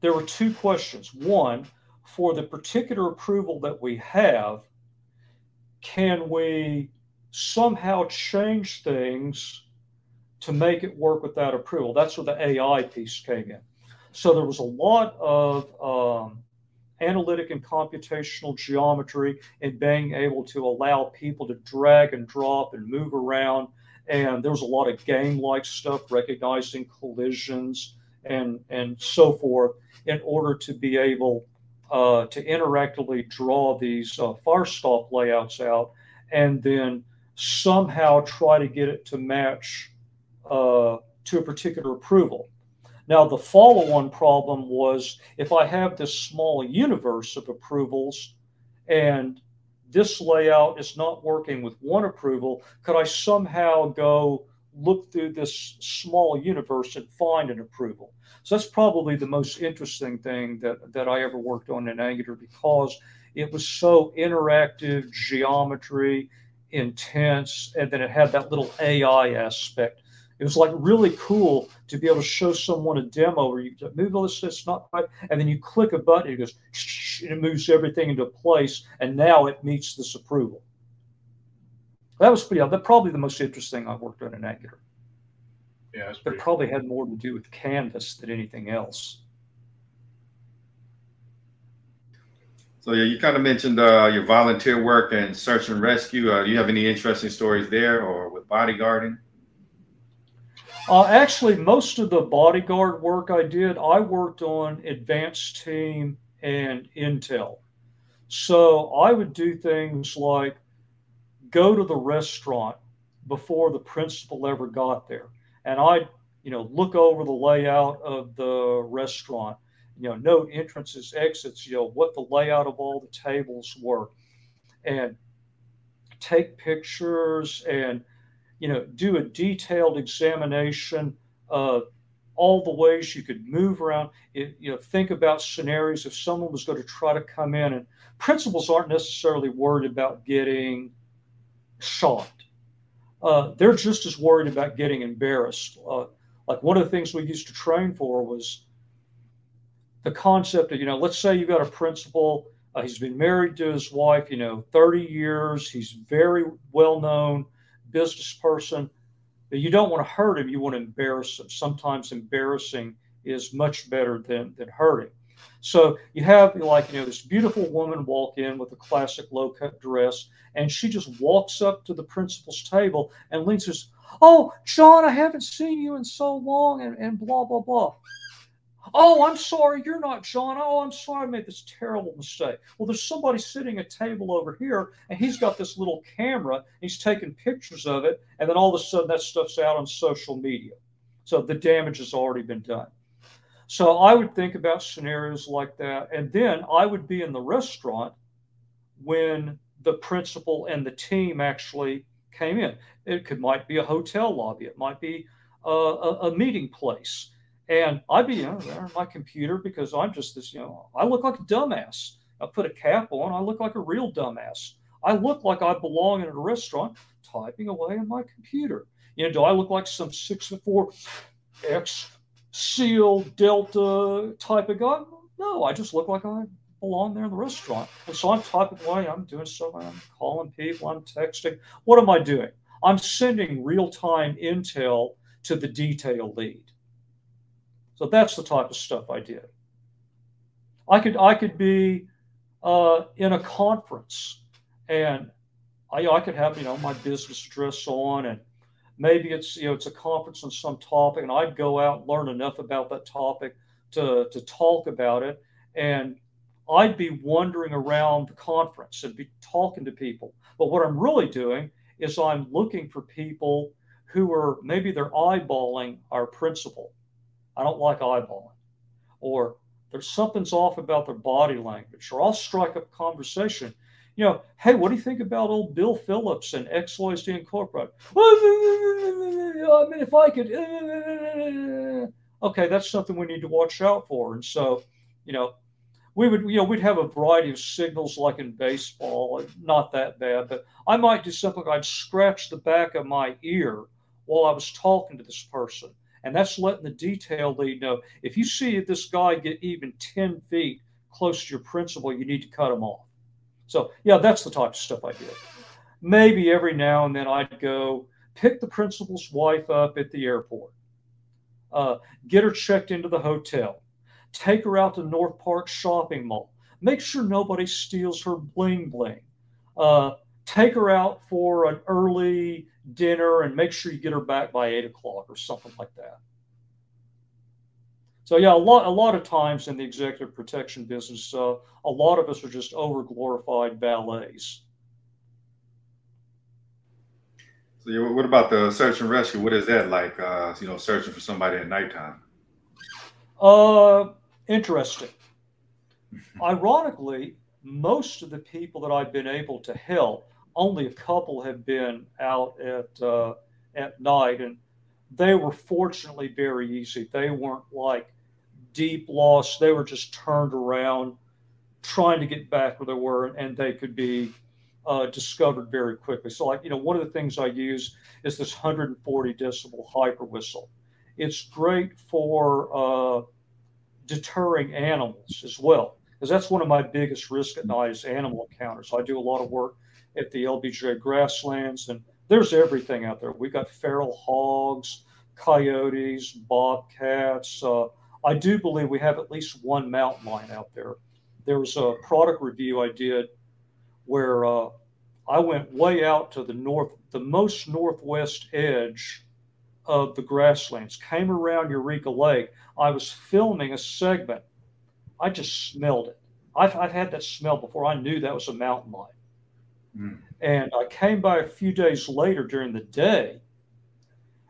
[0.02, 1.14] there were two questions.
[1.14, 1.66] One,
[2.06, 4.64] for the particular approval that we have,
[5.82, 6.92] can we
[7.32, 9.64] somehow change things
[10.40, 11.94] to make it work without approval.
[11.94, 13.60] That's where the AI piece came in.
[14.12, 16.44] So there was a lot of um,
[17.02, 22.88] analytic and computational geometry and being able to allow people to drag and drop and
[22.88, 23.68] move around.
[24.08, 29.76] And there was a lot of game-like stuff, recognizing collisions and and so forth,
[30.06, 31.46] in order to be able
[31.92, 35.92] uh, to interactively draw these uh, fire stop layouts out,
[36.32, 37.04] and then
[37.36, 39.92] somehow try to get it to match
[40.50, 42.50] uh, to a particular approval.
[43.08, 48.36] Now, the follow on problem was if I have this small universe of approvals
[48.88, 49.42] and
[49.90, 54.46] this layout is not working with one approval, could I somehow go
[54.76, 58.14] look through this small universe and find an approval?
[58.44, 62.36] So that's probably the most interesting thing that, that I ever worked on in Angular
[62.36, 63.00] because
[63.36, 66.30] it was so interactive, geometry,
[66.72, 70.02] intense, and then it had that little AI aspect
[70.40, 73.76] it was like really cool to be able to show someone a demo where you
[73.96, 76.54] move all this, it's not right, and then you click a button, it goes,
[77.22, 80.62] and it moves everything into place, and now it meets this approval.
[82.20, 84.80] That was pretty, that probably the most interesting I've worked on in Angular.
[85.94, 89.20] Yeah, it probably had more to do with Canvas than anything else.
[92.82, 96.32] So yeah, you kind of mentioned uh, your volunteer work and search and rescue.
[96.32, 99.18] Uh, do you have any interesting stories there, or with bodyguarding?
[100.90, 106.88] Uh, actually, most of the bodyguard work I did, I worked on advanced team and
[106.96, 107.58] intel.
[108.30, 110.56] So I would do things like
[111.50, 112.78] go to the restaurant
[113.28, 115.28] before the principal ever got there.
[115.66, 116.08] And I'd,
[116.44, 119.58] you know, look over the layout of the restaurant,
[120.00, 124.08] you know, note entrances, exits, you know, what the layout of all the tables were,
[124.86, 125.18] and
[126.22, 128.06] take pictures and
[128.60, 131.16] you know, do a detailed examination
[131.50, 131.84] of
[132.36, 134.10] all the ways you could move around.
[134.34, 137.74] It, you know, think about scenarios if someone was going to try to come in,
[137.74, 137.86] and
[138.20, 140.92] principals aren't necessarily worried about getting
[141.80, 142.32] shot.
[143.22, 145.80] Uh, they're just as worried about getting embarrassed.
[145.90, 146.06] Uh,
[146.48, 148.66] like one of the things we used to train for was
[150.04, 153.58] the concept of, you know, let's say you got a principal, uh, he's been married
[153.58, 157.46] to his wife, you know, 30 years, he's very well known
[157.98, 158.90] business person,
[159.50, 161.50] you don't want to hurt him, you want to embarrass him.
[161.50, 162.96] Sometimes embarrassing
[163.26, 165.10] is much better than, than hurting.
[165.62, 169.50] So you have like, you know, this beautiful woman walk in with a classic low
[169.50, 173.88] cut dress, and she just walks up to the principal's table and leans says,
[174.22, 177.96] Oh, John, I haven't seen you in so long, and, and blah, blah, blah.
[178.94, 180.58] Oh, I'm sorry, you're not John.
[180.60, 182.58] Oh, I'm sorry, I made this terrible mistake.
[182.78, 186.64] Well, there's somebody sitting at a table over here, and he's got this little camera.
[186.82, 189.88] He's taking pictures of it, and then all of a sudden that stuff's out on
[189.88, 190.74] social media.
[191.24, 192.88] So the damage has already been done.
[193.68, 197.42] So I would think about scenarios like that, and then I would be in the
[197.42, 198.14] restaurant
[199.04, 202.76] when the principal and the team actually came in.
[203.06, 204.66] It could might be a hotel lobby.
[204.66, 205.28] It might be
[205.66, 207.32] a, a, a meeting place
[207.70, 210.90] and I'd be you know, there on my computer because I'm just this, you know,
[210.96, 212.14] I look like a dumbass.
[212.40, 214.74] I put a cap on, I look like a real dumbass.
[215.04, 218.88] I look like I belong in a restaurant typing away on my computer.
[219.16, 220.92] You know, do I look like some six four
[221.68, 222.12] X
[222.52, 225.02] SEAL Delta type of guy?
[225.40, 226.44] No, I just look like I
[226.80, 227.90] belong there in the restaurant.
[228.06, 231.58] And so I'm typing away, I'm doing stuff, I'm calling people, I'm texting.
[231.86, 232.50] What am I doing?
[232.84, 236.64] I'm sending real time intel to the detail lead.
[237.98, 239.48] So that's the type of stuff I did.
[240.90, 242.08] I could I could be
[242.64, 244.42] uh, in a conference
[244.88, 245.30] and
[245.92, 248.40] I, I could have you know my business dress on and
[248.98, 252.08] maybe it's you know it's a conference on some topic and I'd go out and
[252.08, 253.56] learn enough about that topic
[253.92, 255.42] to to talk about it
[255.76, 256.18] and
[256.70, 260.34] I'd be wandering around the conference and be talking to people.
[260.60, 263.72] But what I'm really doing is I'm looking for people
[264.06, 266.92] who are maybe they're eyeballing our principal
[267.58, 268.52] I don't like eyeballing.
[269.20, 269.56] Or
[269.92, 272.12] there's something's off about their body language.
[272.12, 273.74] Or I'll strike up conversation.
[274.16, 277.94] You know, hey, what do you think about old Bill Phillips and X XYZ Incorporated?
[278.16, 280.52] I mean, if I could,
[282.44, 284.34] okay, that's something we need to watch out for.
[284.34, 284.84] And so,
[285.26, 285.54] you know,
[286.16, 290.18] we would, you know, we'd have a variety of signals like in baseball, not that
[290.18, 293.84] bad, but I might do something I'd scratch the back of my ear
[294.26, 295.92] while I was talking to this person
[296.28, 300.42] and that's letting the detail lead know if you see this guy get even 10
[300.50, 303.06] feet close to your principal, you need to cut him off.
[303.68, 305.32] So, yeah, that's the type of stuff I did.
[306.02, 310.74] maybe every now and then I'd go pick the principal's wife up at the airport,
[311.72, 311.98] uh,
[312.28, 313.82] get her checked into the hotel,
[314.34, 316.52] take her out to North Park Shopping Mall,
[316.82, 319.22] make sure nobody steals her bling bling,
[319.78, 320.12] uh,
[320.46, 324.68] take her out for an early dinner, and make sure you get her back by
[324.68, 326.20] eight o'clock or something like that.
[328.24, 331.90] So yeah, a lot a lot of times in the executive protection business, uh, a
[331.90, 334.64] lot of us are just over glorified valets.
[337.86, 339.40] So what about the search and rescue?
[339.40, 340.20] What is that like?
[340.20, 342.22] Uh, you know, searching for somebody at nighttime.
[343.42, 344.10] Uh,
[344.50, 345.10] interesting.
[346.44, 351.66] Ironically, most of the people that I've been able to help, only a couple have
[351.66, 353.36] been out at uh,
[353.76, 354.58] at night, and
[355.16, 357.08] they were fortunately very easy.
[357.14, 358.12] They weren't like
[358.74, 359.60] deep lost.
[359.60, 361.14] They were just turned around,
[361.84, 364.34] trying to get back where they were, and they could be
[364.88, 366.32] uh, discovered very quickly.
[366.32, 370.26] So, like you know, one of the things I use is this 140 decibel hyper
[370.26, 370.70] whistle.
[371.18, 373.22] It's great for uh,
[374.08, 378.48] deterring animals as well, because that's one of my biggest risk at night is animal
[378.52, 378.92] encounters.
[378.92, 379.76] I do a lot of work
[380.18, 383.32] at the LBJ grasslands, and there's everything out there.
[383.32, 385.04] We've got feral hogs,
[385.36, 387.64] coyotes, bobcats.
[387.64, 387.88] Uh,
[388.26, 390.96] I do believe we have at least one mountain lion out there.
[391.46, 393.28] There was a product review I did
[394.06, 394.70] where uh,
[395.30, 399.26] I went way out to the north, the most northwest edge
[399.86, 402.50] of the grasslands, came around Eureka Lake.
[402.78, 404.44] I was filming a segment.
[405.20, 406.20] I just smelled it.
[406.56, 407.86] I've, I've had that smell before.
[407.86, 409.12] I knew that was a mountain lion.
[409.98, 410.18] Mm.
[410.42, 413.42] And I came by a few days later during the day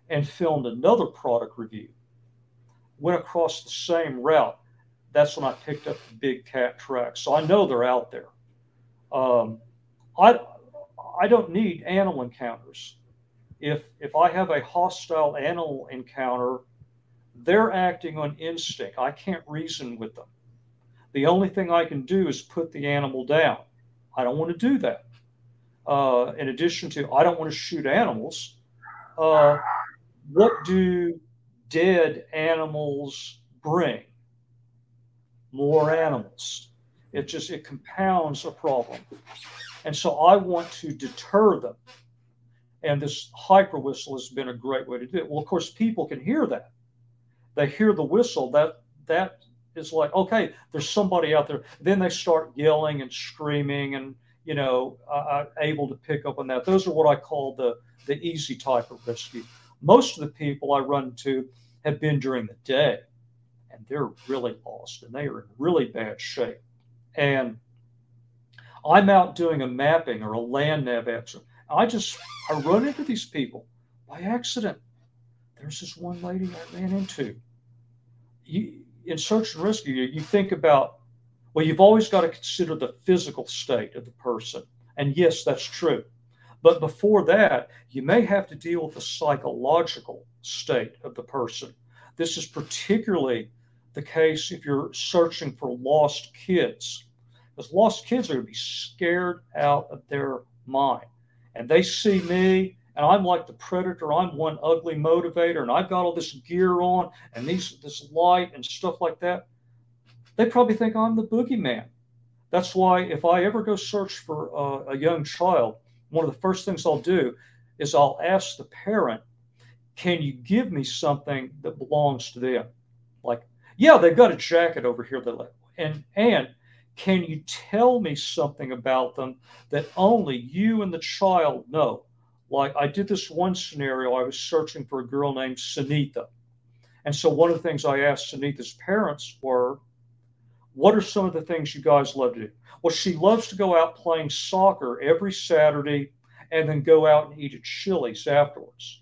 [0.09, 1.89] and filmed another product review
[2.99, 4.57] went across the same route,
[5.11, 7.21] that's when I picked up the big cat tracks.
[7.21, 8.27] So I know they're out there.
[9.11, 9.59] Um,
[10.19, 10.39] I
[11.19, 12.97] I don't need animal encounters.
[13.59, 16.59] If if I have a hostile animal encounter,
[17.35, 18.97] they're acting on instinct.
[18.97, 20.25] I can't reason with them.
[21.13, 23.59] The only thing I can do is put the animal down.
[24.15, 25.05] I don't want to do that.
[25.87, 28.57] Uh, in addition to, I don't want to shoot animals.
[29.17, 29.57] Uh,
[30.31, 31.19] what do
[31.69, 34.03] dead animals bring
[35.51, 36.69] more animals.
[37.13, 38.99] It just it compounds a problem.
[39.85, 41.75] And so I want to deter them.
[42.83, 45.29] And this hyper whistle has been a great way to do it.
[45.29, 46.71] Well, of course, people can hear that.
[47.55, 48.51] They hear the whistle.
[48.51, 49.39] That that
[49.75, 51.63] is like, okay, there's somebody out there.
[51.81, 54.15] Then they start yelling and screaming and
[54.47, 56.65] you know, uh, able to pick up on that.
[56.65, 57.75] Those are what I call the
[58.07, 59.43] the easy type of rescue
[59.81, 61.47] most of the people I run to
[61.85, 62.99] have been during the day
[63.71, 66.59] and they're really lost and they are in really bad shape.
[67.15, 67.57] And
[68.85, 71.45] I'm out doing a mapping or a land nav exercise.
[71.69, 72.17] I just
[72.49, 73.65] I run into these people
[74.07, 74.77] by accident.
[75.59, 77.35] There's this one lady I ran into.
[78.45, 80.96] You, in search and rescue, you think about
[81.57, 84.61] well, you've always got to consider the physical state of the person.
[84.97, 86.03] And yes, that's true.
[86.61, 91.73] But before that, you may have to deal with the psychological state of the person.
[92.15, 93.49] This is particularly
[93.95, 97.05] the case if you're searching for lost kids,
[97.55, 101.07] because lost kids are going to be scared out of their mind.
[101.55, 104.13] And they see me, and I'm like the predator.
[104.13, 108.51] I'm one ugly motivator, and I've got all this gear on and these this light
[108.53, 109.47] and stuff like that.
[110.37, 111.85] They probably think I'm the boogeyman.
[112.51, 115.75] That's why if I ever go search for a, a young child,
[116.09, 117.35] one of the first things I'll do
[117.79, 119.21] is I'll ask the parent,
[119.95, 122.67] can you give me something that belongs to them?
[123.23, 123.41] Like,
[123.75, 126.49] yeah, they've got a jacket over here that like, and and
[126.95, 129.35] can you tell me something about them
[129.69, 132.03] that only you and the child know?
[132.49, 136.27] Like I did this one scenario, I was searching for a girl named Sunitha.
[137.05, 139.79] And so one of the things I asked Sunitha's parents were,
[140.77, 142.51] what are some of the things you guys love to do?
[142.83, 146.11] Well, she loves to go out playing soccer every Saturday
[146.51, 149.01] and then go out and eat at Chili's afterwards.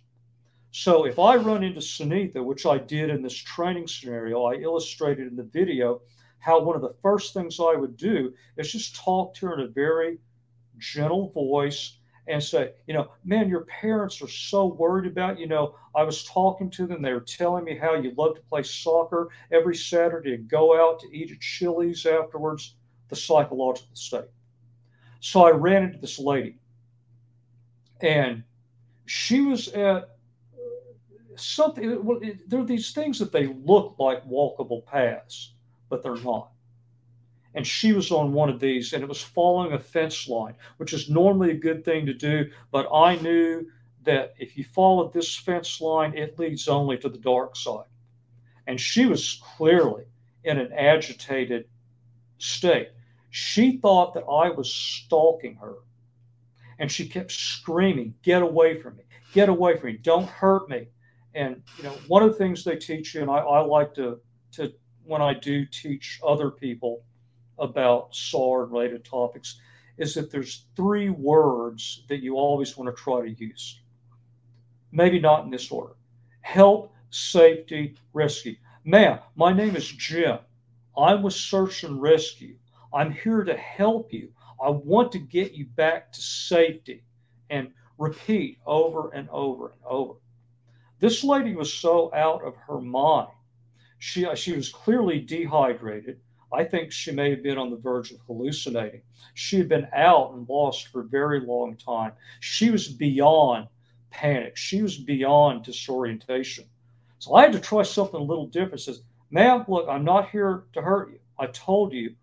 [0.71, 5.27] So if I run into Sunitha, which I did in this training scenario, I illustrated
[5.27, 6.01] in the video
[6.39, 9.65] how one of the first things I would do is just talk to her in
[9.65, 10.17] a very
[10.77, 11.97] gentle voice
[12.27, 16.23] and say, you know, man, your parents are so worried about, you know, I was
[16.23, 17.01] talking to them.
[17.01, 20.99] They were telling me how you love to play soccer every Saturday and go out
[21.01, 22.75] to eat at Chili's afterwards,
[23.09, 24.25] the psychological state.
[25.19, 26.57] So I ran into this lady
[28.01, 28.43] and
[29.05, 30.07] she was at uh,
[31.35, 35.53] something, well, there are these things that they look like walkable paths,
[35.89, 36.51] but they're not.
[37.55, 40.91] And she was on one of these, and it was following a fence line, which
[40.91, 42.51] is normally a good thing to do.
[42.69, 43.65] But I knew
[44.03, 47.87] that if you follow this fence line, it leads only to the dark side.
[48.67, 50.03] And she was clearly
[50.43, 51.69] in an agitated
[52.39, 52.89] state.
[53.29, 55.75] She thought that I was stalking her.
[56.77, 59.03] And she kept screaming, Get away from me,
[59.33, 60.87] get away from me, don't hurt me.
[61.33, 64.19] And you know, one of the things they teach you, and I, I like to
[64.53, 64.73] to
[65.05, 67.03] when I do teach other people
[67.59, 69.59] about SAR related topics,
[69.97, 73.79] is that there's three words that you always want to try to use.
[74.91, 75.93] Maybe not in this order.
[76.41, 78.55] Help, safety, rescue.
[78.83, 80.39] Ma'am, my name is Jim.
[80.97, 82.55] I'm with Search and Rescue.
[82.93, 84.31] I'm here to help you.
[84.63, 87.03] I want to get you back to safety.
[87.49, 90.13] And repeat over and over and over.
[90.99, 93.29] This lady was so out of her mind.
[93.99, 96.19] She, she was clearly dehydrated.
[96.55, 99.01] I think she may have been on the verge of hallucinating.
[99.33, 102.13] She had been out and lost for a very long time.
[102.39, 103.67] She was beyond
[104.09, 104.55] panic.
[104.55, 106.65] She was beyond disorientation.
[107.19, 108.81] So I had to try something a little different.
[108.81, 109.01] Says,
[109.31, 111.19] ma'am, look, I'm not here to hurt you.
[111.37, 112.15] I told you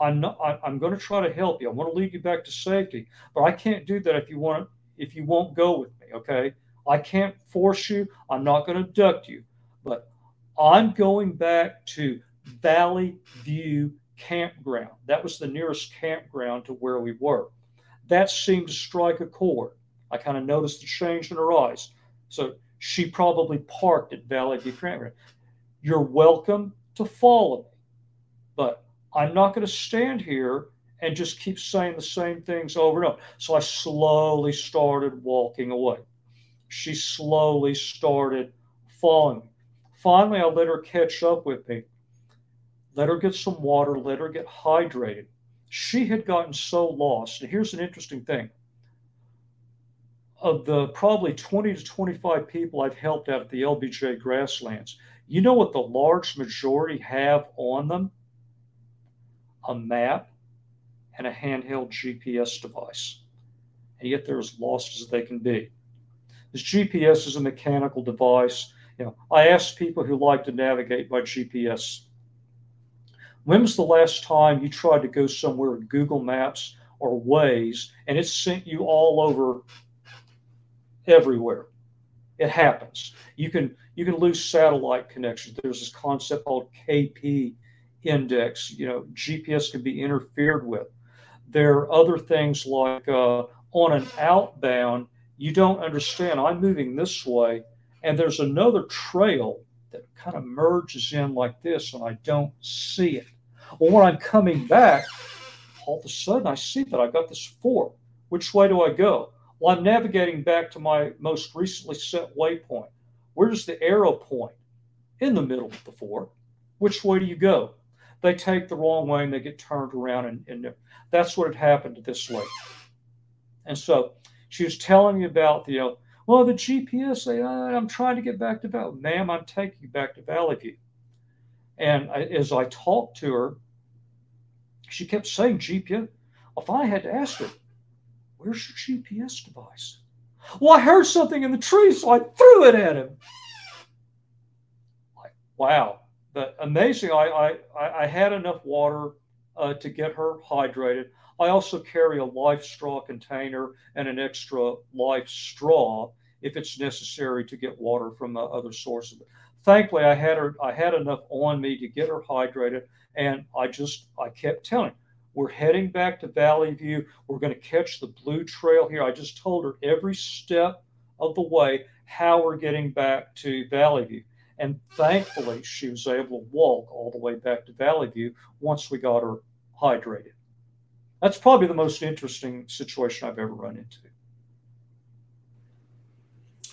[0.00, 1.68] I'm not I, am going to try to help you.
[1.68, 4.38] I want to lead you back to safety, but I can't do that if you
[4.38, 6.52] want if you won't go with me, okay?
[6.86, 8.06] I can't force you.
[8.30, 9.44] I'm not going to abduct you,
[9.84, 10.10] but
[10.58, 14.90] I'm going back to Valley View Campground.
[15.06, 17.48] That was the nearest campground to where we were.
[18.08, 19.72] That seemed to strike a chord.
[20.10, 21.92] I kind of noticed the change in her eyes.
[22.28, 25.14] So she probably parked at Valley View Campground.
[25.82, 27.78] You're welcome to follow me,
[28.56, 28.84] but
[29.14, 30.66] I'm not going to stand here
[31.00, 33.22] and just keep saying the same things over and over.
[33.38, 35.98] So I slowly started walking away.
[36.68, 38.52] She slowly started
[39.00, 39.50] following me.
[40.02, 41.82] Finally, I let her catch up with me,
[42.98, 45.26] let her get some water, let her get hydrated.
[45.70, 47.40] She had gotten so lost.
[47.40, 48.50] And here's an interesting thing
[50.40, 54.98] of the probably 20 to 25 people I've helped out at the LBJ grasslands,
[55.28, 58.10] you know what the large majority have on them?
[59.68, 60.30] A map
[61.18, 63.20] and a handheld GPS device.
[64.00, 65.70] And yet they're as lost as they can be.
[66.50, 68.72] This GPS is a mechanical device.
[68.98, 72.00] You know, I ask people who like to navigate by GPS,
[73.48, 77.88] when was the last time you tried to go somewhere with Google Maps or Waze
[78.06, 79.62] and it sent you all over
[81.06, 81.68] everywhere?
[82.38, 83.14] It happens.
[83.36, 85.58] You can you can lose satellite connections.
[85.62, 87.54] There's this concept called KP
[88.02, 88.70] index.
[88.70, 90.88] You know, GPS can be interfered with.
[91.48, 95.06] There are other things like uh, on an outbound,
[95.38, 96.38] you don't understand.
[96.38, 97.62] I'm moving this way,
[98.02, 99.60] and there's another trail
[99.90, 103.26] that kind of merges in like this, and I don't see it.
[103.78, 105.04] Well, when I'm coming back,
[105.86, 107.92] all of a sudden I see that I've got this fork.
[108.28, 109.32] Which way do I go?
[109.60, 112.88] Well, I'm navigating back to my most recently set waypoint.
[113.34, 114.52] Where's the arrow point?
[115.20, 116.30] In the middle of the fork.
[116.78, 117.74] Which way do you go?
[118.20, 120.74] They take the wrong way and they get turned around, and, and
[121.10, 122.46] that's what had happened to this lady.
[123.66, 124.14] And so
[124.48, 125.90] she was telling me about the, uh,
[126.26, 129.00] well, the GPS, they, I'm trying to get back to Valley.
[129.00, 130.76] Ma'am, I'm taking you back to Valley View.
[131.78, 133.56] And as I talked to her,
[134.88, 136.08] she kept saying GPS.
[136.56, 137.48] If I had to ask her,
[138.38, 139.98] where's your GPS device?
[140.60, 143.10] Well, I heard something in the tree, so I threw it at him.
[145.16, 146.00] Like, wow.
[146.32, 147.10] But amazing.
[147.10, 149.12] I, I, I had enough water
[149.56, 151.06] uh, to get her hydrated.
[151.40, 156.10] I also carry a life straw container and an extra life straw
[156.42, 159.20] if it's necessary to get water from uh, other sources.
[159.64, 160.54] Thankfully, I had her.
[160.62, 162.82] I had enough on me to get her hydrated,
[163.16, 164.90] and I just I kept telling.
[164.90, 164.96] her,
[165.34, 167.04] We're heading back to Valley View.
[167.26, 169.02] We're going to catch the blue trail here.
[169.02, 170.82] I just told her every step
[171.20, 174.24] of the way how we're getting back to Valley View.
[174.58, 178.90] And thankfully, she was able to walk all the way back to Valley View once
[178.90, 179.36] we got her
[179.80, 180.32] hydrated.
[181.22, 184.07] That's probably the most interesting situation I've ever run into.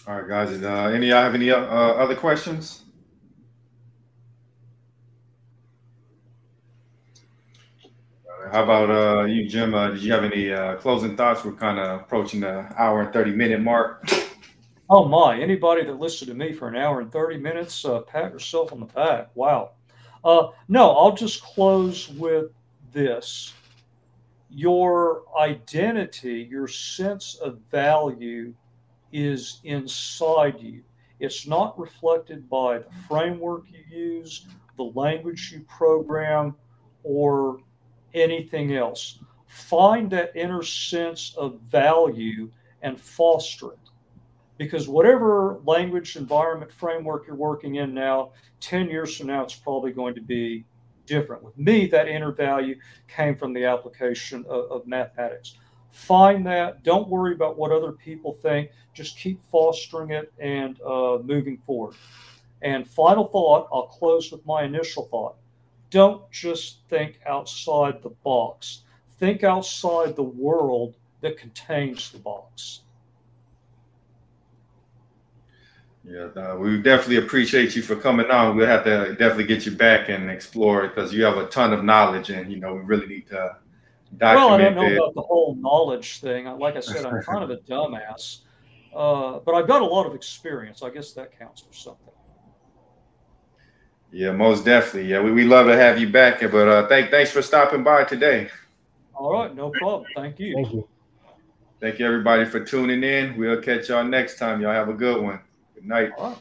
[0.07, 0.61] All right, guys.
[0.61, 2.84] Uh, any y'all have any uh, other questions?
[8.52, 9.73] How about uh, you, Jim?
[9.73, 11.44] Uh, did you have any uh, closing thoughts?
[11.44, 14.07] We're kind of approaching the hour and 30 minute mark.
[14.91, 15.40] Oh, my.
[15.40, 18.82] Anybody that listened to me for an hour and 30 minutes, uh, pat yourself on
[18.82, 19.30] the back.
[19.34, 19.72] Wow.
[20.23, 22.52] Uh, no, I'll just close with
[22.94, 23.53] this
[24.52, 28.53] your identity, your sense of value
[29.15, 30.83] is inside you.
[31.21, 36.53] It's not reflected by the framework you use, the language you program,
[37.03, 37.59] or
[38.13, 39.19] anything else.
[39.47, 42.51] Find that inner sense of value
[42.81, 43.79] and foster it.
[44.57, 49.91] Because whatever language, environment, framework you're working in now, 10 years from now, it's probably
[49.91, 50.65] going to be
[51.05, 51.41] different.
[51.41, 52.75] With me, that inner value
[53.07, 55.57] came from the application of, of mathematics.
[55.95, 56.84] Find that.
[56.84, 58.69] Don't worry about what other people think.
[58.93, 61.95] Just keep fostering it and uh, moving forward.
[62.61, 65.35] And final thought, I'll close with my initial thought.
[65.91, 68.81] Don't just think outside the box.
[69.19, 72.81] Think outside the world that contains the box.
[76.03, 78.57] Yeah, uh, we definitely appreciate you for coming on.
[78.57, 81.72] We'll have to definitely get you back and explore it because you have a ton
[81.72, 83.55] of knowledge, and you know we really need to
[84.19, 86.45] Well, I don't know about the whole knowledge thing.
[86.45, 88.40] Like I said, I'm kind of a dumbass,
[88.95, 90.84] uh, but I've got a lot of experience.
[90.84, 92.14] I guess that counts for something.
[94.11, 95.10] Yeah, most definitely.
[95.10, 96.40] Yeah, we we love to have you back.
[96.40, 98.49] here, But uh, thank thanks for stopping by today.
[99.14, 100.06] All right, no problem.
[100.15, 100.53] Thank you.
[100.56, 100.88] Thank you.
[101.82, 103.38] Thank you everybody for tuning in.
[103.38, 104.61] We'll catch y'all next time.
[104.61, 105.41] Y'all have a good one.
[105.73, 106.11] Good night.
[106.18, 106.38] All right.